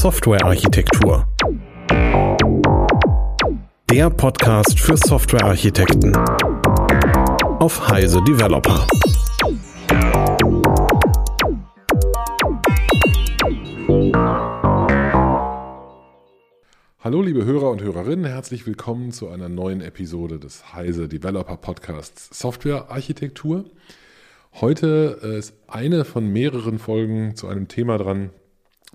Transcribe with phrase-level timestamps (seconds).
[0.00, 1.28] Softwarearchitektur.
[3.90, 6.16] Der Podcast für Softwarearchitekten
[7.58, 8.86] auf Heise Developer.
[17.00, 22.30] Hallo liebe Hörer und Hörerinnen, herzlich willkommen zu einer neuen Episode des Heise Developer Podcasts
[22.40, 23.66] Softwarearchitektur.
[24.62, 28.30] Heute äh, ist eine von mehreren Folgen zu einem Thema dran,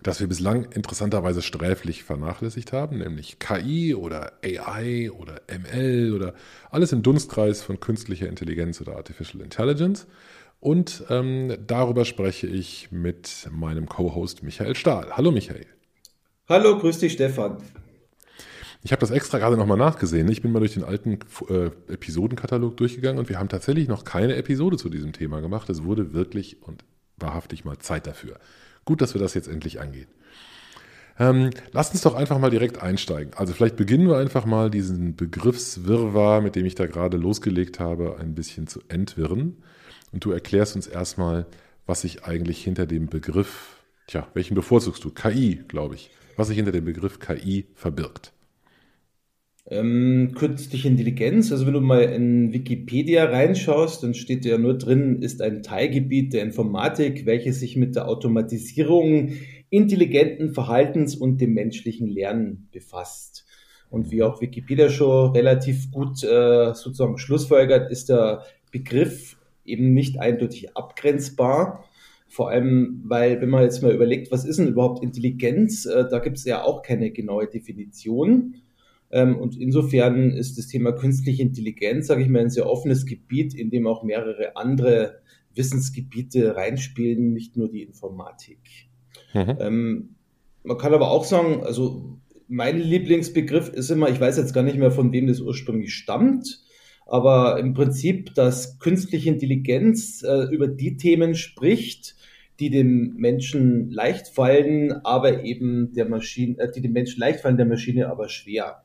[0.01, 6.33] das wir bislang interessanterweise sträflich vernachlässigt haben, nämlich KI oder AI oder ML oder
[6.69, 10.07] alles im Dunstkreis von künstlicher Intelligenz oder Artificial Intelligence.
[10.59, 15.11] Und ähm, darüber spreche ich mit meinem Co-Host Michael Stahl.
[15.11, 15.65] Hallo Michael.
[16.49, 17.57] Hallo, grüß dich Stefan.
[18.83, 20.29] Ich habe das extra gerade nochmal nachgesehen.
[20.29, 24.35] Ich bin mal durch den alten äh, Episodenkatalog durchgegangen und wir haben tatsächlich noch keine
[24.35, 25.69] Episode zu diesem Thema gemacht.
[25.69, 26.83] Es wurde wirklich und
[27.17, 28.39] wahrhaftig mal Zeit dafür.
[28.85, 30.07] Gut, dass wir das jetzt endlich angehen.
[31.17, 33.33] Ähm, lasst uns doch einfach mal direkt einsteigen.
[33.35, 38.17] Also vielleicht beginnen wir einfach mal diesen Begriffswirrwarr, mit dem ich da gerade losgelegt habe,
[38.19, 39.57] ein bisschen zu entwirren.
[40.11, 41.45] Und du erklärst uns erstmal,
[41.85, 45.09] was sich eigentlich hinter dem Begriff, tja, welchen bevorzugst du?
[45.09, 46.11] KI, glaube ich.
[46.35, 48.33] Was sich hinter dem Begriff KI verbirgt.
[49.67, 55.23] Ähm, künstliche Intelligenz, also wenn du mal in Wikipedia reinschaust, dann steht ja nur drin,
[55.23, 59.31] ist ein Teilgebiet der Informatik, welches sich mit der Automatisierung
[59.71, 63.45] intelligenten Verhaltens und dem menschlichen Lernen befasst.
[63.89, 70.19] Und wie auch Wikipedia schon relativ gut äh, sozusagen schlussfolgert, ist der Begriff eben nicht
[70.19, 71.85] eindeutig abgrenzbar.
[72.27, 76.19] Vor allem, weil, wenn man jetzt mal überlegt, was ist denn überhaupt Intelligenz, äh, da
[76.19, 78.55] gibt es ja auch keine genaue Definition.
[79.11, 83.53] Ähm, und insofern ist das Thema künstliche Intelligenz, sage ich mal, ein sehr offenes Gebiet,
[83.53, 85.19] in dem auch mehrere andere
[85.53, 88.59] Wissensgebiete reinspielen, nicht nur die Informatik.
[89.33, 89.57] Mhm.
[89.59, 90.15] Ähm,
[90.63, 94.77] man kann aber auch sagen, also mein Lieblingsbegriff ist immer, ich weiß jetzt gar nicht
[94.77, 96.63] mehr, von wem das ursprünglich stammt,
[97.05, 102.15] aber im Prinzip, dass künstliche Intelligenz äh, über die Themen spricht,
[102.59, 107.57] die dem Menschen leicht fallen, aber eben der Maschine, äh, die dem Menschen leicht fallen,
[107.57, 108.84] der Maschine aber schwer.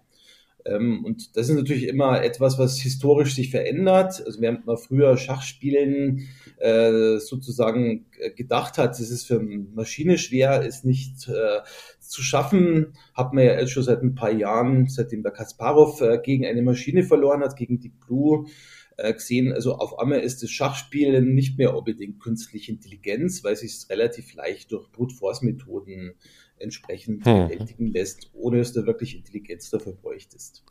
[0.65, 4.22] Ähm, und das ist natürlich immer etwas, was historisch sich verändert.
[4.25, 6.28] Also während man früher Schachspielen
[6.59, 11.60] äh, sozusagen äh, gedacht hat, es ist für Maschine schwer, ist nicht äh,
[11.98, 16.47] zu schaffen, hat man ja schon seit ein paar Jahren, seitdem der Kasparov äh, gegen
[16.47, 18.47] eine Maschine verloren hat, gegen die Blue,
[18.97, 23.72] äh, gesehen, also auf einmal ist das Schachspielen nicht mehr unbedingt künstliche Intelligenz, weil sich
[23.72, 26.15] es relativ leicht durch Brute Force Methoden
[26.60, 27.48] entsprechend hm.
[27.48, 30.65] bewältigen lässt, ohne dass du wirklich Intelligenz dafür bräuchtest.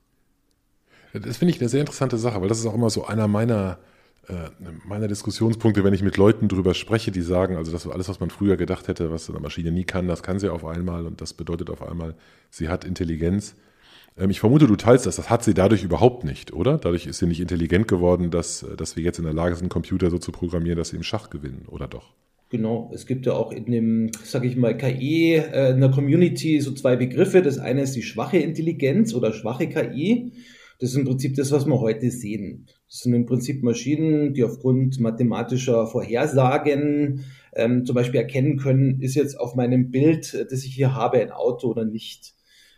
[1.14, 3.80] Das finde ich eine sehr interessante Sache, weil das ist auch immer so einer meiner,
[4.28, 4.50] äh,
[4.86, 8.30] meiner Diskussionspunkte, wenn ich mit Leuten drüber spreche, die sagen, also das alles, was man
[8.30, 11.34] früher gedacht hätte, was eine Maschine nie kann, das kann sie auf einmal und das
[11.34, 12.16] bedeutet auf einmal,
[12.52, 13.56] sie hat Intelligenz.
[14.18, 15.16] Ähm, ich vermute, du teilst das.
[15.16, 16.78] Das hat sie dadurch überhaupt nicht, oder?
[16.78, 20.12] Dadurch ist sie nicht intelligent geworden, dass, dass wir jetzt in der Lage sind, Computer
[20.12, 22.14] so zu programmieren, dass sie im Schach gewinnen, oder doch?
[22.52, 26.60] Genau, es gibt ja auch in dem, sag ich mal, KI äh, in der Community
[26.62, 27.44] so zwei Begriffe.
[27.44, 30.34] Das eine ist die schwache Intelligenz oder schwache KI.
[30.80, 32.66] Das ist im Prinzip das, was wir heute sehen.
[32.88, 39.16] Das sind im Prinzip Maschinen, die aufgrund mathematischer Vorhersagen ähm, zum Beispiel erkennen können, ist
[39.16, 42.34] jetzt auf meinem Bild, das ich hier habe, ein Auto oder nicht.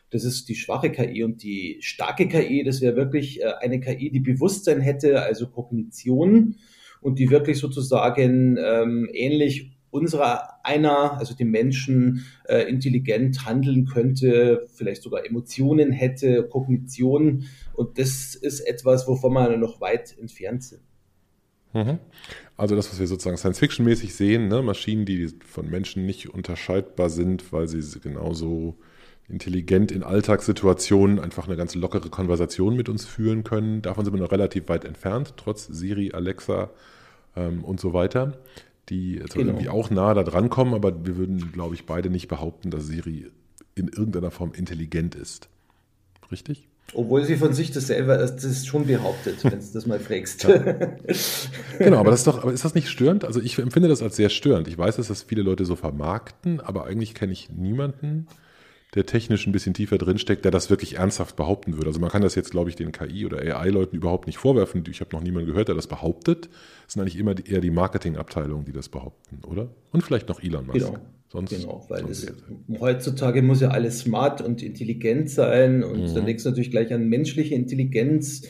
[0.10, 4.10] Das ist die schwache KI und die starke KI, das wäre wirklich äh, eine KI,
[4.10, 6.58] die Bewusstsein hätte, also Kognition
[7.02, 14.68] und die wirklich sozusagen ähm, ähnlich unserer einer, also dem Menschen, äh, intelligent handeln könnte,
[14.74, 17.46] vielleicht sogar Emotionen hätte, Kognition.
[17.74, 20.82] Und das ist etwas, wovon wir noch weit entfernt sind.
[21.74, 22.00] Mhm.
[22.58, 24.62] Also das, was wir sozusagen Science-Fiction-mäßig sehen, ne?
[24.62, 28.78] Maschinen, die von Menschen nicht unterscheidbar sind, weil sie genauso
[29.32, 33.82] intelligent in Alltagssituationen einfach eine ganz lockere Konversation mit uns führen können.
[33.82, 36.70] Davon sind wir noch relativ weit entfernt, trotz Siri, Alexa
[37.36, 38.38] ähm, und so weiter,
[38.90, 39.52] die also genau.
[39.54, 42.86] irgendwie auch nah da dran kommen, aber wir würden, glaube ich, beide nicht behaupten, dass
[42.86, 43.32] Siri
[43.76, 45.48] in irgendeiner Form intelligent ist.
[46.32, 46.68] Richtig?
[46.94, 50.44] Obwohl sie von sich das selber das ist schon behauptet, wenn du das mal fragst.
[50.44, 50.58] Ja.
[51.80, 53.24] Genau, aber das ist doch, aber ist das nicht störend?
[53.24, 54.68] Also ich empfinde das als sehr störend.
[54.68, 58.28] Ich weiß, dass das viele Leute so vermarkten, aber eigentlich kenne ich niemanden,
[58.94, 61.88] der technisch ein bisschen tiefer drinsteckt, der das wirklich ernsthaft behaupten würde.
[61.88, 64.84] Also man kann das jetzt, glaube ich, den KI- oder AI-Leuten überhaupt nicht vorwerfen.
[64.90, 66.50] Ich habe noch niemanden gehört, der das behauptet.
[66.88, 69.70] Es sind eigentlich immer die, eher die Marketingabteilungen, die das behaupten, oder?
[69.92, 70.88] Und vielleicht noch Elon Musk.
[70.88, 71.00] Genau.
[71.30, 72.30] Sonst, genau, weil es,
[72.82, 76.14] heutzutage muss ja alles smart und intelligent sein und mhm.
[76.14, 78.42] dann legst du natürlich gleich an menschliche Intelligenz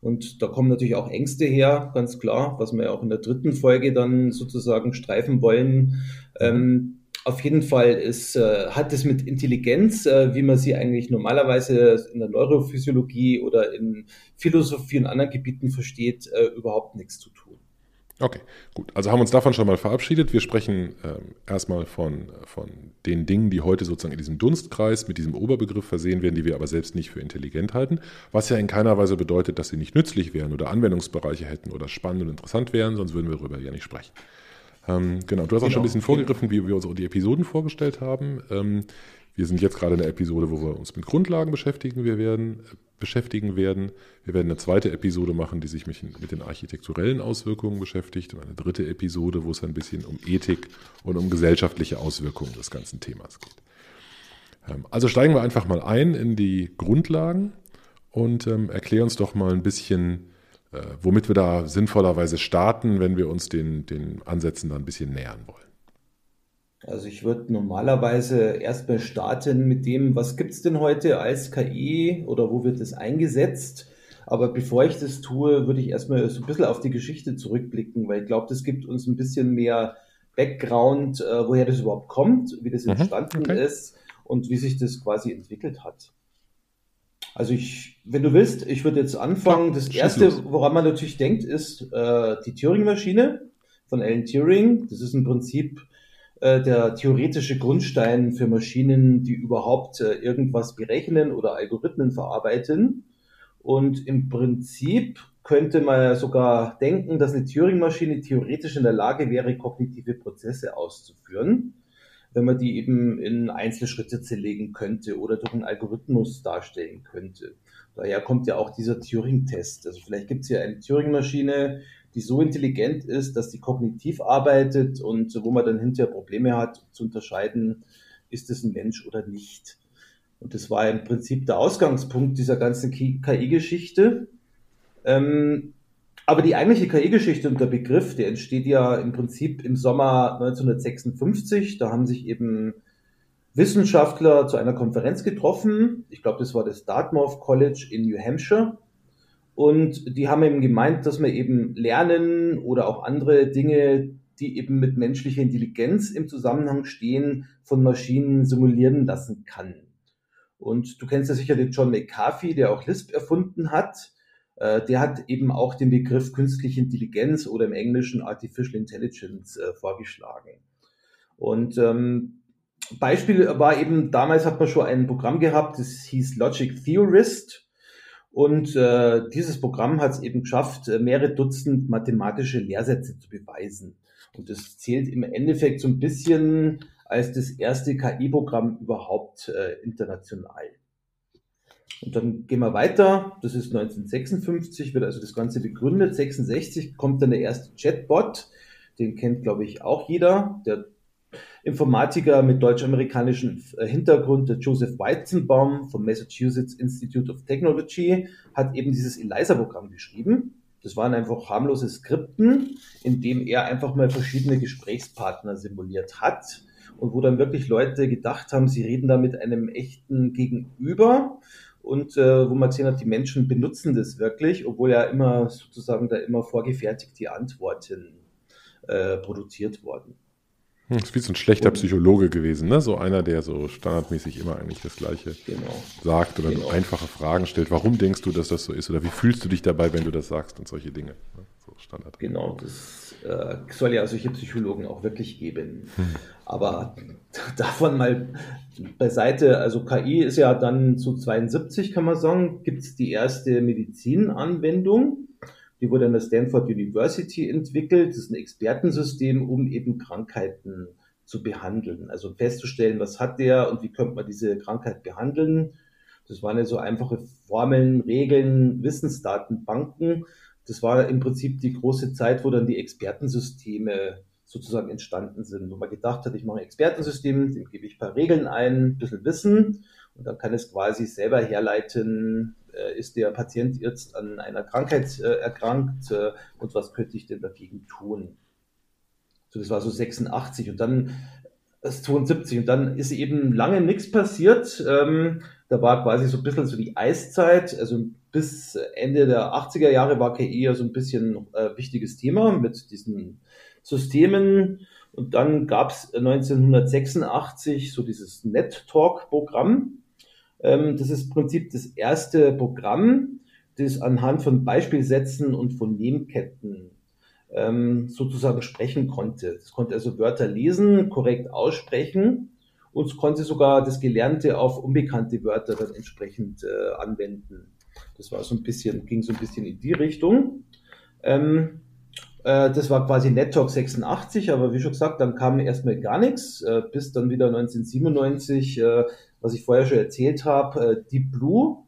[0.00, 3.18] und da kommen natürlich auch Ängste her, ganz klar, was wir ja auch in der
[3.18, 6.02] dritten Folge dann sozusagen streifen wollen.
[6.38, 6.97] Ähm,
[7.28, 12.06] auf jeden Fall ist, äh, hat es mit Intelligenz, äh, wie man sie eigentlich normalerweise
[12.12, 17.58] in der Neurophysiologie oder in Philosophie und anderen Gebieten versteht, äh, überhaupt nichts zu tun.
[18.20, 18.40] Okay,
[18.74, 18.90] gut.
[18.94, 20.32] Also haben wir uns davon schon mal verabschiedet.
[20.32, 22.68] Wir sprechen ähm, erstmal von, von
[23.06, 26.56] den Dingen, die heute sozusagen in diesem Dunstkreis mit diesem Oberbegriff versehen werden, die wir
[26.56, 28.00] aber selbst nicht für intelligent halten.
[28.32, 31.86] Was ja in keiner Weise bedeutet, dass sie nicht nützlich wären oder Anwendungsbereiche hätten oder
[31.86, 34.10] spannend und interessant wären, sonst würden wir darüber ja nicht sprechen.
[34.88, 35.82] Ähm, genau, du hast auch schon ein genau.
[35.82, 38.42] bisschen vorgegriffen, wie wir uns die Episoden vorgestellt haben.
[38.50, 38.84] Ähm,
[39.34, 42.60] wir sind jetzt gerade in der Episode, wo wir uns mit Grundlagen beschäftigen, wir werden,
[42.60, 43.92] äh, beschäftigen werden.
[44.24, 48.42] Wir werden eine zweite Episode machen, die sich mit, mit den architekturellen Auswirkungen beschäftigt und
[48.42, 50.68] eine dritte Episode, wo es ein bisschen um Ethik
[51.04, 53.54] und um gesellschaftliche Auswirkungen des ganzen Themas geht.
[54.68, 57.52] Ähm, also steigen wir einfach mal ein in die Grundlagen
[58.10, 60.30] und ähm, erklär uns doch mal ein bisschen,
[60.72, 65.12] äh, womit wir da sinnvollerweise starten, wenn wir uns den, den Ansätzen dann ein bisschen
[65.12, 65.68] nähern wollen.
[66.86, 72.24] Also ich würde normalerweise erstmal starten mit dem, was gibt es denn heute als KI
[72.26, 73.90] oder wo wird es eingesetzt?
[74.26, 78.08] Aber bevor ich das tue, würde ich erstmal so ein bisschen auf die Geschichte zurückblicken,
[78.08, 79.96] weil ich glaube, das gibt uns ein bisschen mehr
[80.36, 83.64] Background, äh, woher das überhaupt kommt, wie das mhm, entstanden okay.
[83.64, 86.12] ist und wie sich das quasi entwickelt hat.
[87.34, 89.72] Also ich, wenn du willst, ich würde jetzt anfangen.
[89.72, 93.42] Das erste, woran man natürlich denkt, ist äh, die Turing-Maschine
[93.86, 94.88] von Alan Turing.
[94.88, 95.80] Das ist im Prinzip
[96.40, 103.04] äh, der theoretische Grundstein für Maschinen, die überhaupt äh, irgendwas berechnen oder Algorithmen verarbeiten.
[103.60, 109.30] Und im Prinzip könnte man ja sogar denken, dass eine Turing-Maschine theoretisch in der Lage
[109.30, 111.74] wäre, kognitive Prozesse auszuführen
[112.34, 117.54] wenn man die eben in Einzelschritte zerlegen könnte oder durch einen Algorithmus darstellen könnte.
[117.94, 119.86] Daher kommt ja auch dieser Turing-Test.
[119.86, 121.80] Also vielleicht gibt es ja eine Turing-Maschine,
[122.14, 126.86] die so intelligent ist, dass die kognitiv arbeitet und wo man dann hinterher Probleme hat,
[126.92, 127.82] zu unterscheiden,
[128.30, 129.78] ist es ein Mensch oder nicht.
[130.40, 134.28] Und das war im Prinzip der Ausgangspunkt dieser ganzen KI-Geschichte.
[135.04, 135.74] Ähm,
[136.28, 141.78] aber die eigentliche KI-Geschichte und der Begriff, der entsteht ja im Prinzip im Sommer 1956.
[141.78, 142.74] Da haben sich eben
[143.54, 146.04] Wissenschaftler zu einer Konferenz getroffen.
[146.10, 148.76] Ich glaube, das war das Dartmouth College in New Hampshire.
[149.54, 154.78] Und die haben eben gemeint, dass man eben Lernen oder auch andere Dinge, die eben
[154.80, 159.76] mit menschlicher Intelligenz im Zusammenhang stehen, von Maschinen simulieren lassen kann.
[160.58, 164.12] Und du kennst ja sicher den John McCarthy, der auch Lisp erfunden hat.
[164.60, 169.72] Äh, der hat eben auch den Begriff künstliche Intelligenz oder im Englischen Artificial Intelligence äh,
[169.74, 170.60] vorgeschlagen.
[171.36, 172.42] Und ähm,
[172.98, 177.66] Beispiel war eben, damals hat man schon ein Programm gehabt, das hieß Logic Theorist.
[178.30, 183.96] Und äh, dieses Programm hat es eben geschafft, äh, mehrere Dutzend mathematische Lehrsätze zu beweisen.
[184.36, 190.66] Und das zählt im Endeffekt so ein bisschen als das erste KI-Programm überhaupt äh, international.
[192.02, 193.38] Und dann gehen wir weiter.
[193.42, 196.14] Das ist 1956, wird also das Ganze begründet.
[196.14, 198.48] 66 kommt dann der erste Chatbot.
[198.98, 200.60] Den kennt, glaube ich, auch jeder.
[200.66, 200.86] Der
[201.62, 208.92] Informatiker mit deutsch-amerikanischem äh, Hintergrund, der Joseph Weizenbaum vom Massachusetts Institute of Technology, hat eben
[208.92, 210.54] dieses ELISA-Programm geschrieben.
[210.82, 216.62] Das waren einfach harmlose Skripten, in dem er einfach mal verschiedene Gesprächspartner simuliert hat
[216.98, 221.40] und wo dann wirklich Leute gedacht haben, sie reden da mit einem echten Gegenüber
[221.82, 226.08] und äh, wo man gesehen hat, die Menschen benutzen das wirklich, obwohl ja immer sozusagen
[226.08, 228.18] da immer vorgefertigte Antworten
[228.86, 230.14] äh, produziert wurden.
[230.88, 232.80] Hm, das ist wie so ein schlechter Psychologe gewesen, ne?
[232.80, 235.82] So einer, der so standardmäßig immer eigentlich das Gleiche genau.
[236.02, 236.68] sagt oder genau.
[236.68, 237.70] einfache Fragen stellt.
[237.70, 238.88] Warum denkst du, dass das so ist?
[238.88, 241.14] Oder wie fühlst du dich dabei, wenn du das sagst und solche Dinge?
[241.36, 241.46] Ne?
[241.78, 242.18] Standard.
[242.18, 245.88] Genau, das äh, soll ja solche Psychologen auch wirklich geben.
[245.96, 246.06] Hm.
[246.44, 246.96] Aber
[247.56, 248.28] davon mal
[248.98, 253.60] beiseite, also KI ist ja dann zu 72, kann man sagen, gibt es die erste
[253.60, 255.28] Medizinanwendung
[255.80, 258.10] die wurde an der Stanford University entwickelt.
[258.10, 260.88] Das ist ein Expertensystem, um eben Krankheiten
[261.24, 262.10] zu behandeln.
[262.10, 265.74] Also festzustellen, was hat der und wie könnte man diese Krankheit behandeln.
[266.26, 270.24] Das waren ja so einfache Formeln, Regeln, Wissensdatenbanken.
[270.68, 275.76] Das war im Prinzip die große Zeit, wo dann die Expertensysteme sozusagen entstanden sind, wo
[275.76, 278.98] man gedacht hat, ich mache ein Expertensystem, dem gebe ich ein paar Regeln ein, ein
[278.98, 279.84] bisschen Wissen
[280.14, 285.18] und dann kann es quasi selber herleiten, äh, ist der Patient jetzt an einer Krankheit
[285.20, 288.36] äh, erkrankt äh, und was könnte ich denn dagegen tun?
[289.50, 291.14] So, das war so 86 und dann
[291.80, 294.84] äh, 72 und dann ist eben lange nichts passiert.
[294.86, 299.90] Ähm, da war quasi so ein bisschen so die Eiszeit, also bis Ende der 80er
[299.90, 303.40] Jahre war KI ja so ein bisschen äh, wichtiges Thema mit diesen
[303.82, 309.98] Systemen Und dann gab es 1986 so dieses NetTalk-Programm.
[310.60, 313.40] Ähm, das ist im Prinzip das erste Programm,
[313.76, 316.90] das anhand von Beispielsätzen und von Nebenketten
[317.50, 319.48] ähm, sozusagen sprechen konnte.
[319.48, 322.57] Es konnte also Wörter lesen, korrekt aussprechen
[322.98, 327.68] und konnte sogar das Gelernte auf unbekannte Wörter dann entsprechend äh, anwenden.
[328.16, 330.64] Das war so ein bisschen, ging so ein bisschen in die Richtung.
[331.22, 331.80] Ähm,
[332.42, 336.60] äh, das war quasi NetTalk 86, aber wie schon gesagt, dann kam erstmal gar nichts,
[336.62, 339.04] äh, bis dann wieder 1997, äh,
[339.40, 341.84] was ich vorher schon erzählt habe, Deep Blue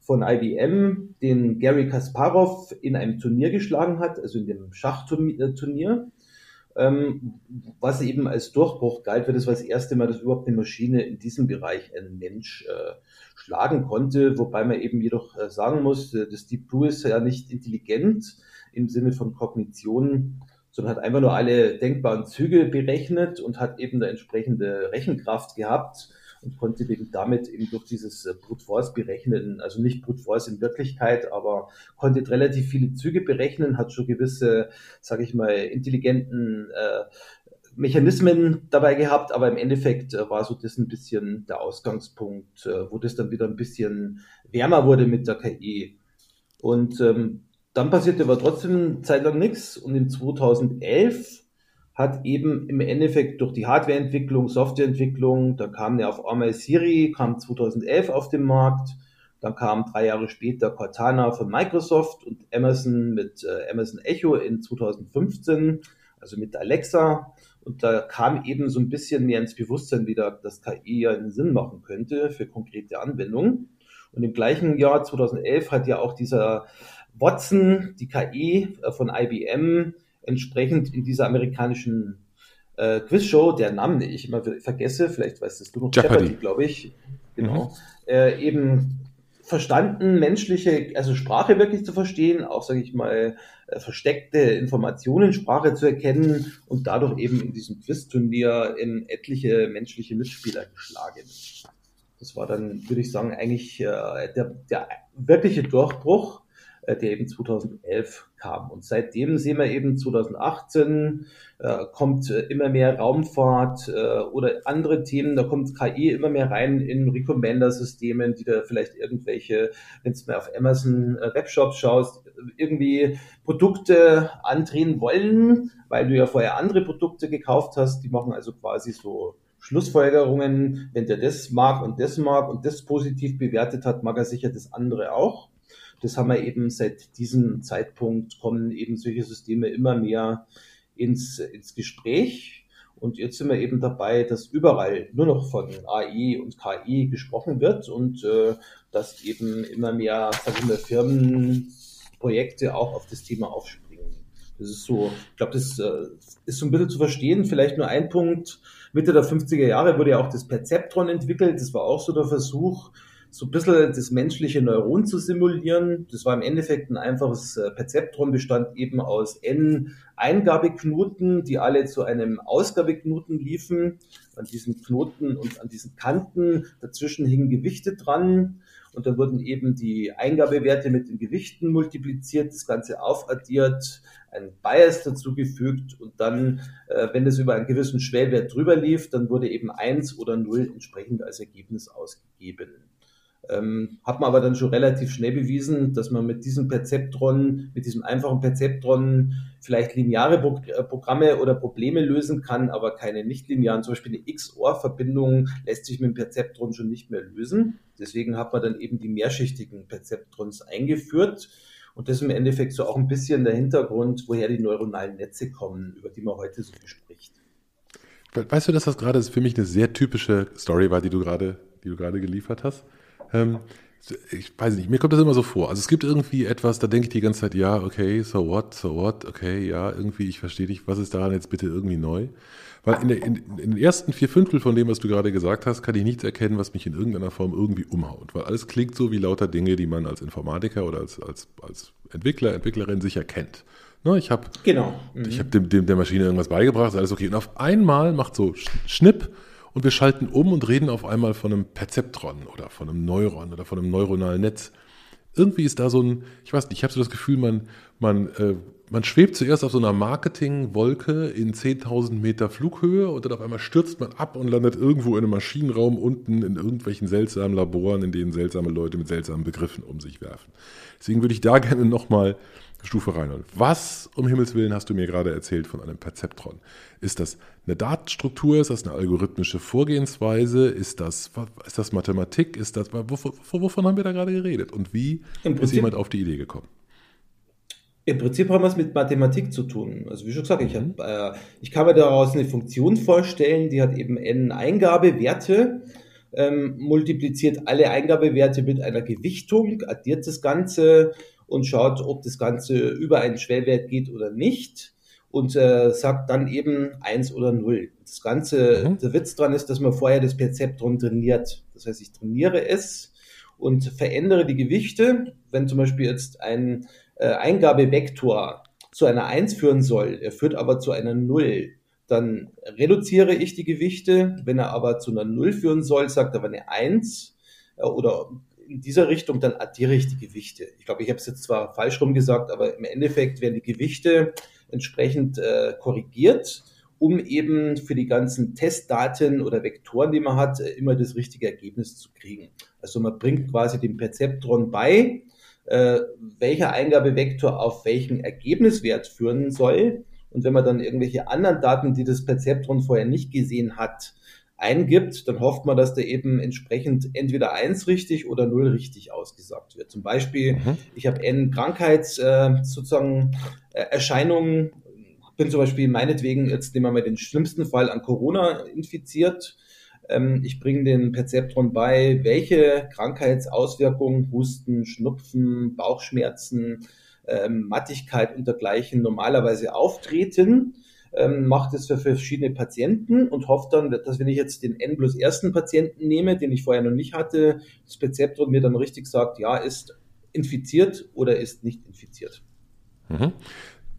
[0.00, 6.10] von IBM den Gary Kasparov in einem Turnier geschlagen hat, also in dem Schachturnier,
[6.76, 7.40] ähm,
[7.80, 11.02] was eben als Durchbruch galt, weil das war das erste Mal, dass überhaupt eine Maschine
[11.02, 12.92] in diesem Bereich einen Mensch äh,
[13.34, 17.20] schlagen konnte, wobei man eben jedoch äh, sagen muss, äh, das Deep Blue ist ja
[17.20, 18.36] nicht intelligent
[18.72, 24.00] im Sinne von Kognition, sondern hat einfach nur alle denkbaren Züge berechnet und hat eben
[24.00, 26.10] eine entsprechende Rechenkraft gehabt
[26.42, 30.48] und konnte eben damit eben durch dieses äh, Brute Force berechnen, also nicht Brute Force
[30.48, 34.70] in Wirklichkeit, aber konnte relativ viele Züge berechnen, hat schon gewisse,
[35.00, 37.04] sage ich mal, intelligenten äh,
[37.76, 42.90] Mechanismen dabei gehabt, aber im Endeffekt äh, war so das ein bisschen der Ausgangspunkt, äh,
[42.90, 44.20] wo das dann wieder ein bisschen
[44.50, 45.98] wärmer wurde mit der KI.
[46.60, 51.39] Und ähm, dann passierte aber trotzdem zeitlang nichts und in 2011
[52.00, 57.38] hat eben im Endeffekt durch die Hardwareentwicklung, Softwareentwicklung, da kam ja auf einmal Siri, kam
[57.38, 58.90] 2011 auf den Markt,
[59.40, 64.62] dann kam drei Jahre später Cortana von Microsoft und Amazon mit äh, Amazon Echo in
[64.62, 65.80] 2015,
[66.20, 67.34] also mit Alexa.
[67.62, 71.30] Und da kam eben so ein bisschen mehr ins Bewusstsein wieder, dass KI ja einen
[71.30, 73.70] Sinn machen könnte für konkrete Anwendungen.
[74.12, 76.66] Und im gleichen Jahr 2011 hat ja auch dieser
[77.18, 82.18] Watson, die KI äh, von IBM, entsprechend in dieser amerikanischen
[82.76, 86.64] äh, Quizshow, der Namen ich immer vergesse, vielleicht weißt es du noch, Jeopardy, Jeopardy glaube
[86.64, 86.92] ich,
[87.36, 88.12] genau, mhm.
[88.12, 89.00] äh, eben
[89.42, 93.36] verstanden, menschliche, also Sprache wirklich zu verstehen, auch, sage ich mal,
[93.66, 100.14] äh, versteckte Informationen, Sprache zu erkennen und dadurch eben in diesem Quizturnier in etliche menschliche
[100.14, 101.22] Mitspieler geschlagen.
[102.18, 106.39] Das war dann, würde ich sagen, eigentlich äh, der, der wirkliche Durchbruch
[106.86, 108.70] der eben 2011 kam.
[108.70, 111.26] Und seitdem sehen wir eben 2018
[111.58, 116.50] äh, kommt äh, immer mehr Raumfahrt äh, oder andere Themen, da kommt KI immer mehr
[116.50, 119.70] rein in Recommender-Systemen, die da vielleicht irgendwelche,
[120.02, 122.24] wenn du mal auf Amazon äh, Webshops schaust,
[122.56, 128.00] irgendwie Produkte andrehen wollen, weil du ja vorher andere Produkte gekauft hast.
[128.02, 132.82] Die machen also quasi so Schlussfolgerungen, wenn der das mag und das mag und das
[132.82, 135.49] positiv bewertet hat, mag er sicher das andere auch.
[136.00, 140.46] Das haben wir eben seit diesem Zeitpunkt kommen eben solche Systeme immer mehr
[140.96, 142.64] ins, ins Gespräch.
[142.96, 147.60] Und jetzt sind wir eben dabei, dass überall nur noch von AI und KI gesprochen
[147.60, 148.54] wird und äh,
[148.90, 150.30] dass eben immer mehr,
[150.66, 153.90] wir, Firmenprojekte auch auf das Thema aufspringen.
[154.58, 156.08] Das ist so, ich glaube, das äh,
[156.44, 157.46] ist so ein bisschen zu verstehen.
[157.46, 158.60] Vielleicht nur ein Punkt.
[158.92, 161.58] Mitte der 50er Jahre wurde ja auch das Perzeptron entwickelt.
[161.58, 162.90] Das war auch so der Versuch,
[163.30, 166.06] so ein bisschen das menschliche Neuron zu simulieren.
[166.10, 171.86] Das war im Endeffekt ein einfaches äh, Perzeptron, bestand eben aus N Eingabeknoten, die alle
[171.86, 173.98] zu einem Ausgabeknoten liefen.
[174.36, 178.60] An diesen Knoten und an diesen Kanten dazwischen hingen Gewichte dran.
[178.92, 185.04] Und dann wurden eben die Eingabewerte mit den Gewichten multipliziert, das Ganze aufaddiert, ein Bias
[185.04, 189.70] dazugefügt und dann, äh, wenn es über einen gewissen Schwellwert drüber lief, dann wurde eben
[189.70, 192.70] eins oder null entsprechend als Ergebnis ausgegeben.
[193.50, 197.84] Ähm, hat man aber dann schon relativ schnell bewiesen, dass man mit diesem Perzeptron, mit
[197.84, 203.82] diesem einfachen Perzeptron vielleicht lineare äh, Programme oder Probleme lösen kann, aber keine nichtlinearen.
[203.82, 207.80] Zum Beispiel eine XOR-Verbindung lässt sich mit dem Perzeptron schon nicht mehr lösen.
[207.98, 211.48] Deswegen hat man dann eben die mehrschichtigen Perzeptrons eingeführt.
[211.94, 215.50] Und das ist im Endeffekt so auch ein bisschen der Hintergrund, woher die neuronalen Netze
[215.50, 217.34] kommen, über die man heute so viel spricht.
[218.32, 221.58] Weißt du, dass das gerade für mich eine sehr typische Story war, die du gerade,
[221.82, 222.84] die du gerade geliefert hast?
[223.32, 223.58] Ähm,
[224.30, 225.68] ich weiß nicht, mir kommt das immer so vor.
[225.68, 228.74] Also es gibt irgendwie etwas, da denke ich die ganze Zeit, ja, okay, so what,
[228.74, 232.28] so what, okay, ja, irgendwie, ich verstehe dich, was ist daran jetzt bitte irgendwie neu?
[232.82, 235.66] Weil in, der, in, in, den ersten vier Fünftel von dem, was du gerade gesagt
[235.66, 238.34] hast, kann ich nichts erkennen, was mich in irgendeiner Form irgendwie umhaut.
[238.34, 241.92] Weil alles klingt so wie lauter Dinge, die man als Informatiker oder als, als, als
[242.10, 243.64] Entwickler, Entwicklerin sicher kennt.
[244.02, 244.98] Ne, ich habe genau.
[245.12, 245.30] mhm.
[245.38, 247.26] hab dem, dem, der Maschine irgendwas beigebracht, alles okay.
[247.26, 248.54] Und auf einmal macht so
[248.86, 249.28] Schnipp
[249.72, 253.52] und wir schalten um und reden auf einmal von einem Perzeptron oder von einem Neuron
[253.52, 254.72] oder von einem neuronalen Netz.
[255.34, 257.68] irgendwie ist da so ein, ich weiß nicht, ich habe so das Gefühl, man,
[258.00, 258.56] man, äh,
[258.90, 263.60] man schwebt zuerst auf so einer Marketingwolke in 10.000 Meter Flughöhe und dann auf einmal
[263.60, 268.10] stürzt man ab und landet irgendwo in einem Maschinenraum unten in irgendwelchen seltsamen Laboren, in
[268.10, 270.50] denen seltsame Leute mit seltsamen Begriffen um sich werfen.
[270.98, 272.36] Deswegen würde ich da gerne nochmal
[272.82, 273.44] Stufe rein.
[273.54, 276.58] Was um Himmels Willen hast du mir gerade erzählt von einem Perzeptron?
[277.00, 277.38] Ist das
[277.70, 278.60] eine Datenstruktur?
[278.60, 280.68] Ist das eine algorithmische Vorgehensweise?
[280.68, 281.30] Ist das,
[281.66, 282.56] ist das Mathematik?
[282.56, 284.72] Ist das, wovon, wovon haben wir da gerade geredet?
[284.72, 286.66] Und wie ist jemand auf die Idee gekommen?
[288.06, 290.06] Im Prinzip haben wir es mit Mathematik zu tun.
[290.08, 293.80] Also wie schon gesagt, ich, hab, äh, ich kann mir daraus eine Funktion vorstellen, die
[293.80, 295.82] hat eben n Eingabewerte,
[296.32, 301.12] ähm, multipliziert alle Eingabewerte mit einer Gewichtung, addiert das Ganze
[301.46, 304.92] und schaut, ob das Ganze über einen Schwellwert geht oder nicht
[305.30, 307.92] und äh, sagt dann eben eins oder null.
[308.00, 308.98] Das Ganze, mhm.
[308.98, 311.64] der Witz dran ist, dass man vorher das Perzeptron trainiert.
[311.74, 313.12] Das heißt, ich trainiere es
[313.58, 315.34] und verändere die Gewichte.
[315.50, 320.80] Wenn zum Beispiel jetzt ein äh, Eingabevektor zu einer eins führen soll, er führt aber
[320.80, 321.74] zu einer null,
[322.08, 324.36] dann reduziere ich die Gewichte.
[324.44, 327.36] Wenn er aber zu einer null führen soll, sagt er aber eine eins
[327.76, 328.30] äh, oder
[328.66, 330.64] in dieser Richtung, dann addiere ich die Gewichte.
[330.78, 333.72] Ich glaube, ich habe es jetzt zwar falsch rum gesagt, aber im Endeffekt werden die
[333.72, 334.32] Gewichte
[334.72, 336.64] entsprechend äh, korrigiert,
[336.98, 341.46] um eben für die ganzen Testdaten oder Vektoren, die man hat, äh, immer das richtige
[341.46, 342.50] Ergebnis zu kriegen.
[342.82, 345.22] Also man bringt quasi dem Perzeptron bei,
[345.64, 346.00] äh,
[346.38, 350.04] welcher Eingabevektor auf welchen Ergebniswert führen soll.
[350.30, 354.14] Und wenn man dann irgendwelche anderen Daten, die das Perzeptron vorher nicht gesehen hat,
[354.60, 359.76] eingibt, dann hofft man, dass da eben entsprechend entweder eins richtig oder null richtig ausgesagt
[359.76, 359.90] wird.
[359.90, 360.76] Zum Beispiel, mhm.
[360.94, 363.32] ich habe n Krankheits äh, sozusagen
[363.72, 364.70] äh, Erscheinungen,
[365.36, 369.56] bin zum Beispiel meinetwegen, jetzt nehmen wir mal den schlimmsten Fall an Corona infiziert.
[370.10, 376.86] Ähm, ich bringe den Perzeptron bei, welche Krankheitsauswirkungen, Husten, Schnupfen, Bauchschmerzen,
[377.26, 380.74] ähm, Mattigkeit und dergleichen normalerweise auftreten
[381.12, 384.96] ähm, macht es für verschiedene Patienten und hofft dann, dass wenn ich jetzt den N
[384.96, 389.06] plus ersten Patienten nehme, den ich vorher noch nicht hatte, das Rezeptor mir dann richtig
[389.06, 389.98] sagt, ja, ist
[390.32, 392.42] infiziert oder ist nicht infiziert.
[393.08, 393.32] Mhm.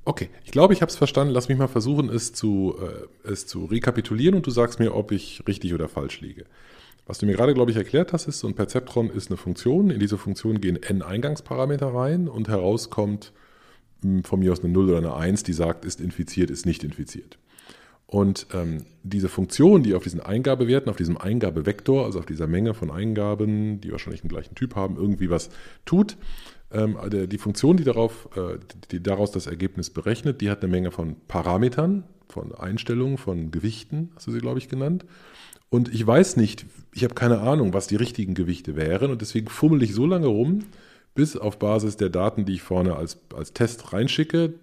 [0.03, 1.33] Okay, ich glaube, ich habe es verstanden.
[1.33, 5.11] Lass mich mal versuchen, es zu, äh, es zu rekapitulieren und du sagst mir, ob
[5.11, 6.45] ich richtig oder falsch liege.
[7.05, 9.89] Was du mir gerade, glaube ich, erklärt hast, ist, so ein Perzeptron ist eine Funktion.
[9.89, 13.33] In diese Funktion gehen n Eingangsparameter rein und herauskommt
[14.23, 17.37] von mir aus eine 0 oder eine 1, die sagt, ist infiziert, ist nicht infiziert.
[18.07, 22.73] Und ähm, diese Funktion, die auf diesen Eingabewerten, auf diesem Eingabevektor, also auf dieser Menge
[22.73, 25.49] von Eingaben, die wahrscheinlich den gleichen Typ haben, irgendwie was
[25.85, 26.17] tut,
[26.73, 28.59] ähm, die Funktion, die, darauf, äh,
[28.91, 34.11] die daraus das Ergebnis berechnet, die hat eine Menge von Parametern, von Einstellungen, von Gewichten,
[34.15, 35.05] hast du sie, glaube ich, genannt.
[35.69, 39.09] Und ich weiß nicht, ich habe keine Ahnung, was die richtigen Gewichte wären.
[39.09, 40.65] Und deswegen fummel ich so lange rum,
[41.15, 44.53] bis auf Basis der Daten, die ich vorne als, als Test reinschicke,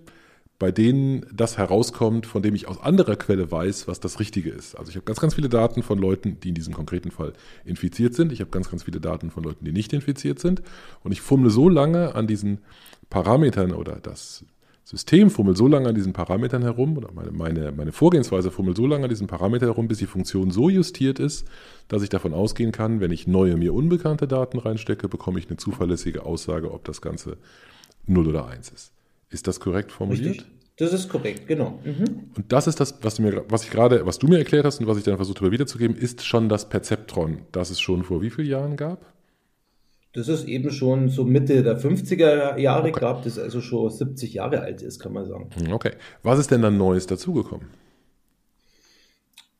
[0.59, 4.75] bei denen das herauskommt, von dem ich aus anderer Quelle weiß, was das Richtige ist.
[4.75, 7.33] Also ich habe ganz, ganz viele Daten von Leuten, die in diesem konkreten Fall
[7.65, 8.33] infiziert sind.
[8.33, 10.63] Ich habe ganz, ganz viele Daten von Leuten, die nicht infiziert sind.
[11.05, 12.59] Und ich fummle so lange an diesen
[13.09, 14.45] Parametern oder das
[14.89, 18.87] System fummelt so lange an diesen Parametern herum, oder meine, meine, meine Vorgehensweise fummelt so
[18.87, 21.47] lange an diesen Parametern herum, bis die Funktion so justiert ist,
[21.89, 25.59] dass ich davon ausgehen kann, wenn ich neue, mir unbekannte Daten reinstecke, bekomme ich eine
[25.59, 27.37] zuverlässige Aussage, ob das Ganze
[28.07, 28.93] 0 oder 1 ist.
[29.29, 30.37] Ist das korrekt formuliert?
[30.37, 30.47] Richtig.
[30.79, 31.83] Das ist korrekt, genau.
[31.85, 32.31] Mhm.
[32.35, 34.81] Und das ist das, was du mir, was ich gerade, was du mir erklärt hast
[34.81, 38.23] und was ich dann versucht habe wiederzugeben, ist schon das Perzeptron, das es schon vor
[38.23, 39.05] wie vielen Jahren gab?
[40.15, 43.01] Das ist eben schon so Mitte der 50er Jahre okay.
[43.01, 45.51] gab, das also schon 70 Jahre alt ist, kann man sagen.
[45.55, 45.93] Hm, okay.
[46.23, 47.69] Was ist denn dann Neues dazugekommen?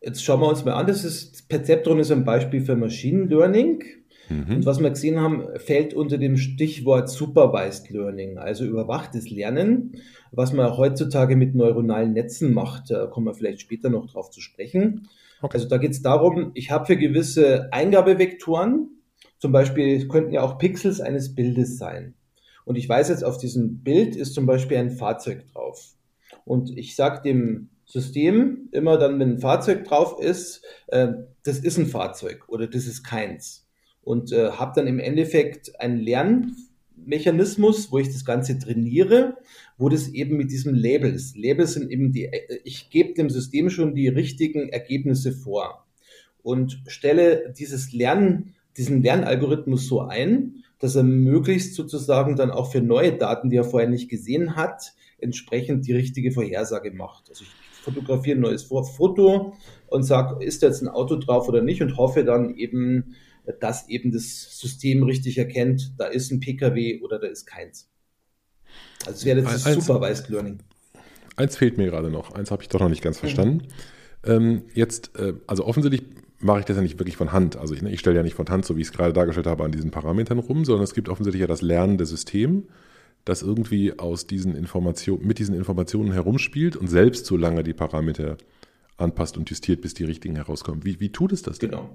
[0.01, 3.83] Jetzt schauen wir uns mal an, das ist, Perzeptron ist ein Beispiel für Machine Learning.
[4.29, 4.57] Mhm.
[4.57, 9.97] Und was wir gesehen haben, fällt unter dem Stichwort Supervised Learning, also überwachtes Lernen,
[10.33, 12.91] was man heutzutage mit neuronalen Netzen macht.
[12.91, 15.09] Da kommen wir vielleicht später noch drauf zu sprechen.
[15.41, 15.57] Okay.
[15.57, 18.98] Also da geht es darum, ich habe für gewisse Eingabevektoren,
[19.39, 22.15] zum Beispiel könnten ja auch Pixels eines Bildes sein.
[22.65, 25.95] Und ich weiß jetzt, auf diesem Bild ist zum Beispiel ein Fahrzeug drauf.
[26.45, 31.09] Und ich sage dem System immer dann, wenn ein Fahrzeug drauf ist, äh,
[31.43, 33.67] das ist ein Fahrzeug oder das ist keins.
[34.03, 39.39] Und äh, habe dann im Endeffekt einen Lernmechanismus, wo ich das Ganze trainiere,
[39.79, 41.37] wo das eben mit diesem Label ist.
[41.37, 45.87] Labels sind eben die, äh, ich gebe dem System schon die richtigen Ergebnisse vor
[46.43, 52.81] und stelle dieses Lernen diesen Lernalgorithmus so ein, dass er möglichst sozusagen dann auch für
[52.81, 57.29] neue Daten, die er vorher nicht gesehen hat, entsprechend die richtige Vorhersage macht.
[57.29, 57.51] Also ich
[57.83, 59.55] fotografiere ein neues Foto
[59.89, 63.17] und sage, ist da jetzt ein Auto drauf oder nicht und hoffe dann eben
[63.61, 67.89] dass eben das System richtig erkennt, da ist ein PKW oder da ist keins.
[69.07, 70.59] Also es wäre jetzt eins, Supervised Learning.
[71.37, 73.69] Eins fehlt mir gerade noch, eins habe ich doch noch nicht ganz verstanden.
[74.27, 74.31] Mhm.
[74.31, 76.03] Ähm, jetzt, äh, also offensichtlich
[76.41, 77.57] mache ich das ja nicht wirklich von Hand.
[77.57, 79.47] Also ich, ne, ich stelle ja nicht von Hand, so wie ich es gerade dargestellt
[79.47, 82.65] habe, an diesen Parametern rum, sondern es gibt offensichtlich ja das lernende System,
[83.25, 88.37] das irgendwie aus diesen Informationen, mit diesen Informationen herumspielt und selbst so lange die Parameter
[88.97, 90.85] anpasst und justiert, bis die richtigen herauskommen.
[90.85, 91.71] Wie, wie tut es das denn?
[91.71, 91.91] Genau.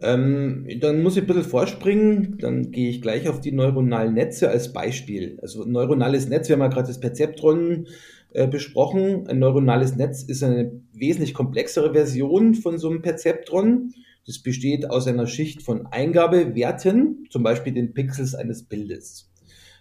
[0.00, 4.48] Ähm, dann muss ich ein bisschen vorspringen, dann gehe ich gleich auf die neuronalen Netze
[4.48, 5.38] als Beispiel.
[5.42, 7.86] Also neuronales Netz, wir haben ja gerade das Perzeptron
[8.34, 9.26] äh, besprochen.
[9.28, 13.92] Ein neuronales Netz ist eine wesentlich komplexere Version von so einem Perzeptron.
[14.26, 19.30] Das besteht aus einer Schicht von Eingabewerten, zum Beispiel den Pixels eines Bildes.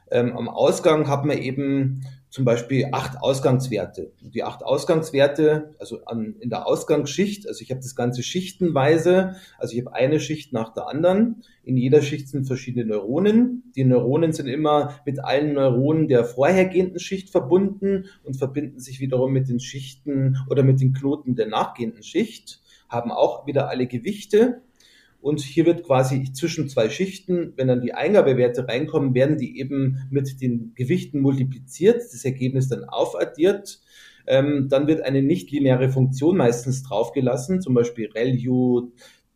[0.09, 4.13] Ähm, am Ausgang hat man eben zum Beispiel acht Ausgangswerte.
[4.21, 9.75] Die acht Ausgangswerte, also an, in der Ausgangsschicht, also ich habe das Ganze schichtenweise, also
[9.75, 11.43] ich habe eine Schicht nach der anderen.
[11.63, 13.71] In jeder Schicht sind verschiedene Neuronen.
[13.75, 19.33] Die Neuronen sind immer mit allen Neuronen der vorhergehenden Schicht verbunden und verbinden sich wiederum
[19.33, 24.61] mit den Schichten oder mit den Knoten der nachgehenden Schicht, haben auch wieder alle Gewichte
[25.21, 30.07] und hier wird quasi zwischen zwei Schichten, wenn dann die Eingabewerte reinkommen, werden die eben
[30.10, 33.79] mit den Gewichten multipliziert, das Ergebnis dann aufaddiert.
[34.27, 38.91] Ähm, dann wird eine nichtlineare Funktion meistens draufgelassen, zum Beispiel ReLU,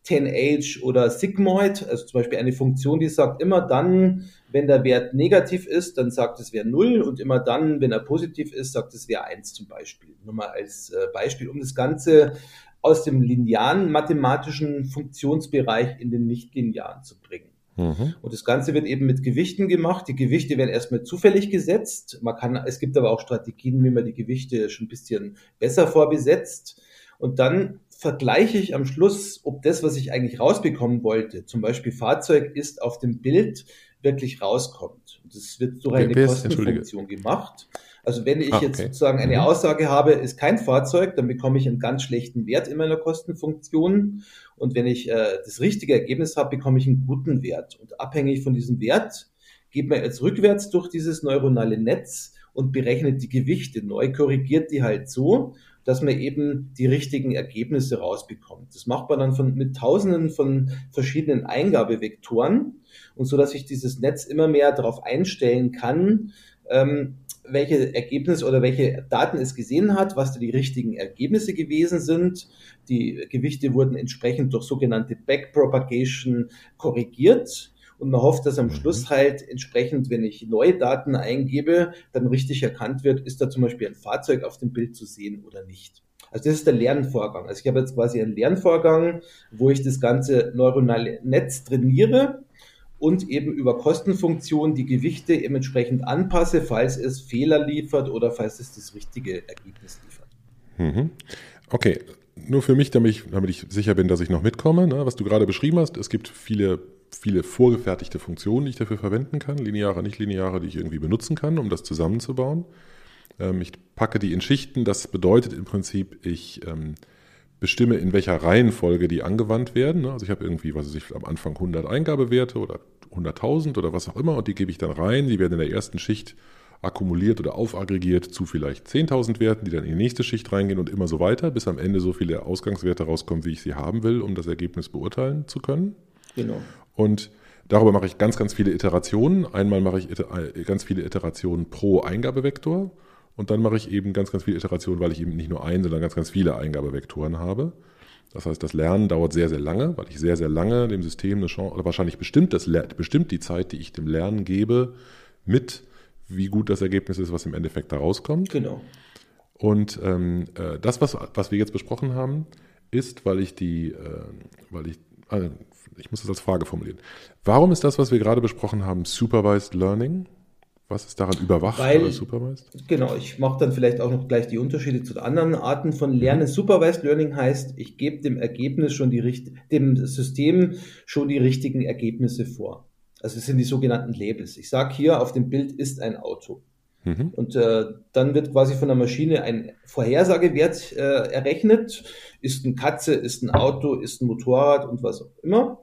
[0.05, 5.15] 10H oder Sigmoid, also zum Beispiel eine Funktion, die sagt immer dann, wenn der Wert
[5.15, 8.93] negativ ist, dann sagt es wäre 0 und immer dann, wenn er positiv ist, sagt
[8.93, 10.15] es wäre 1 zum Beispiel.
[10.23, 12.33] Nur mal als äh, Beispiel, um das Ganze
[12.85, 17.49] aus dem linearen mathematischen Funktionsbereich in den nicht-linearen zu bringen.
[17.77, 18.13] Mhm.
[18.21, 20.07] Und das Ganze wird eben mit Gewichten gemacht.
[20.07, 22.19] Die Gewichte werden erstmal zufällig gesetzt.
[22.21, 25.87] Man kann, es gibt aber auch Strategien, wie man die Gewichte schon ein bisschen besser
[25.87, 26.79] vorbesetzt.
[27.17, 31.91] Und dann vergleiche ich am Schluss, ob das, was ich eigentlich rausbekommen wollte, zum Beispiel
[31.91, 33.65] Fahrzeug ist auf dem Bild,
[34.03, 35.21] wirklich rauskommt.
[35.23, 37.67] Und das wird durch eine Kostenfunktion gemacht.
[38.05, 38.67] Also wenn ich ah, okay.
[38.67, 39.41] jetzt sozusagen eine mhm.
[39.41, 44.23] Aussage habe, ist kein Fahrzeug, dann bekomme ich einen ganz schlechten Wert in meiner Kostenfunktion.
[44.55, 47.77] Und wenn ich äh, das richtige Ergebnis habe, bekomme ich einen guten Wert.
[47.79, 49.27] Und abhängig von diesem Wert
[49.71, 54.81] geht man jetzt rückwärts durch dieses neuronale Netz und berechnet die Gewichte neu, korrigiert die
[54.81, 58.73] halt so, dass man eben die richtigen Ergebnisse rausbekommt.
[58.73, 62.81] Das macht man dann von, mit tausenden von verschiedenen Eingabevektoren
[63.15, 66.31] und so, dass ich dieses Netz immer mehr darauf einstellen kann,
[66.69, 67.15] ähm,
[67.49, 72.47] welche Ergebnisse oder welche Daten es gesehen hat, was da die richtigen Ergebnisse gewesen sind.
[72.89, 77.71] Die Gewichte wurden entsprechend durch sogenannte Backpropagation korrigiert.
[77.97, 78.71] Und man hofft, dass am mhm.
[78.71, 83.63] Schluss halt entsprechend, wenn ich neue Daten eingebe, dann richtig erkannt wird, ist da zum
[83.63, 86.03] Beispiel ein Fahrzeug auf dem Bild zu sehen oder nicht.
[86.31, 87.47] Also das ist der Lernvorgang.
[87.47, 92.44] Also ich habe jetzt quasi einen Lernvorgang, wo ich das ganze neuronale Netz trainiere
[93.05, 98.73] und eben über Kostenfunktionen die Gewichte entsprechend anpasse, falls es Fehler liefert oder falls es
[98.73, 100.27] das richtige Ergebnis liefert.
[100.79, 101.11] Mhm.
[101.69, 101.99] Okay,
[102.35, 105.15] nur für mich, damit ich, damit ich sicher bin, dass ich noch mitkomme, ne, was
[105.15, 106.79] du gerade beschrieben hast, es gibt viele,
[107.11, 111.35] viele vorgefertigte Funktionen, die ich dafür verwenden kann, lineare, nicht lineare, die ich irgendwie benutzen
[111.35, 112.65] kann, um das zusammenzubauen.
[113.39, 116.95] Ähm, ich packe die in Schichten, das bedeutet im Prinzip, ich ähm,
[117.59, 120.01] bestimme, in welcher Reihenfolge die angewandt werden.
[120.03, 120.11] Ne?
[120.11, 122.79] Also ich habe irgendwie, was weiß ich, am Anfang 100 Eingabewerte oder
[123.15, 125.27] 100.000 oder was auch immer und die gebe ich dann rein.
[125.27, 126.35] Die werden in der ersten Schicht
[126.81, 130.89] akkumuliert oder aufaggregiert zu vielleicht 10.000 Werten, die dann in die nächste Schicht reingehen und
[130.89, 134.21] immer so weiter, bis am Ende so viele Ausgangswerte rauskommen, wie ich sie haben will,
[134.21, 135.95] um das Ergebnis beurteilen zu können.
[136.35, 136.61] Genau.
[136.95, 137.31] Und
[137.67, 139.45] darüber mache ich ganz, ganz viele Iterationen.
[139.45, 142.91] Einmal mache ich äh, ganz viele Iterationen pro Eingabevektor
[143.35, 145.83] und dann mache ich eben ganz, ganz viele Iterationen, weil ich eben nicht nur ein,
[145.83, 147.73] sondern ganz, ganz viele Eingabevektoren habe.
[148.33, 151.37] Das heißt, das Lernen dauert sehr, sehr lange, weil ich sehr, sehr lange dem System
[151.37, 154.95] eine Chance, oder wahrscheinlich bestimmt, das, bestimmt die Zeit, die ich dem Lernen gebe,
[155.45, 155.83] mit,
[156.27, 158.49] wie gut das Ergebnis ist, was im Endeffekt da rauskommt.
[158.49, 158.81] Genau.
[159.57, 162.45] Und ähm, äh, das, was, was wir jetzt besprochen haben,
[162.91, 164.23] ist, weil ich die, äh,
[164.69, 164.99] weil ich,
[165.31, 165.49] äh,
[165.97, 166.99] ich muss das als Frage formulieren.
[167.45, 170.27] Warum ist das, was wir gerade besprochen haben, Supervised Learning?
[170.87, 172.87] Was ist daran überwacht Weil, oder supervised?
[172.87, 176.45] Genau, ich mache dann vielleicht auch noch gleich die Unterschiede zu anderen Arten von Lernen.
[176.45, 179.19] Supervised Learning heißt, ich gebe dem Ergebnis schon die
[179.71, 180.75] dem System
[181.07, 182.87] schon die richtigen Ergebnisse vor.
[183.21, 184.57] Also es sind die sogenannten Labels.
[184.57, 186.61] Ich sage hier, auf dem Bild ist ein Auto.
[187.03, 187.29] Mhm.
[187.35, 192.03] Und äh, dann wird quasi von der Maschine ein Vorhersagewert äh, errechnet.
[192.41, 195.79] Ist ein Katze, ist ein Auto, ist ein Motorrad und was auch immer.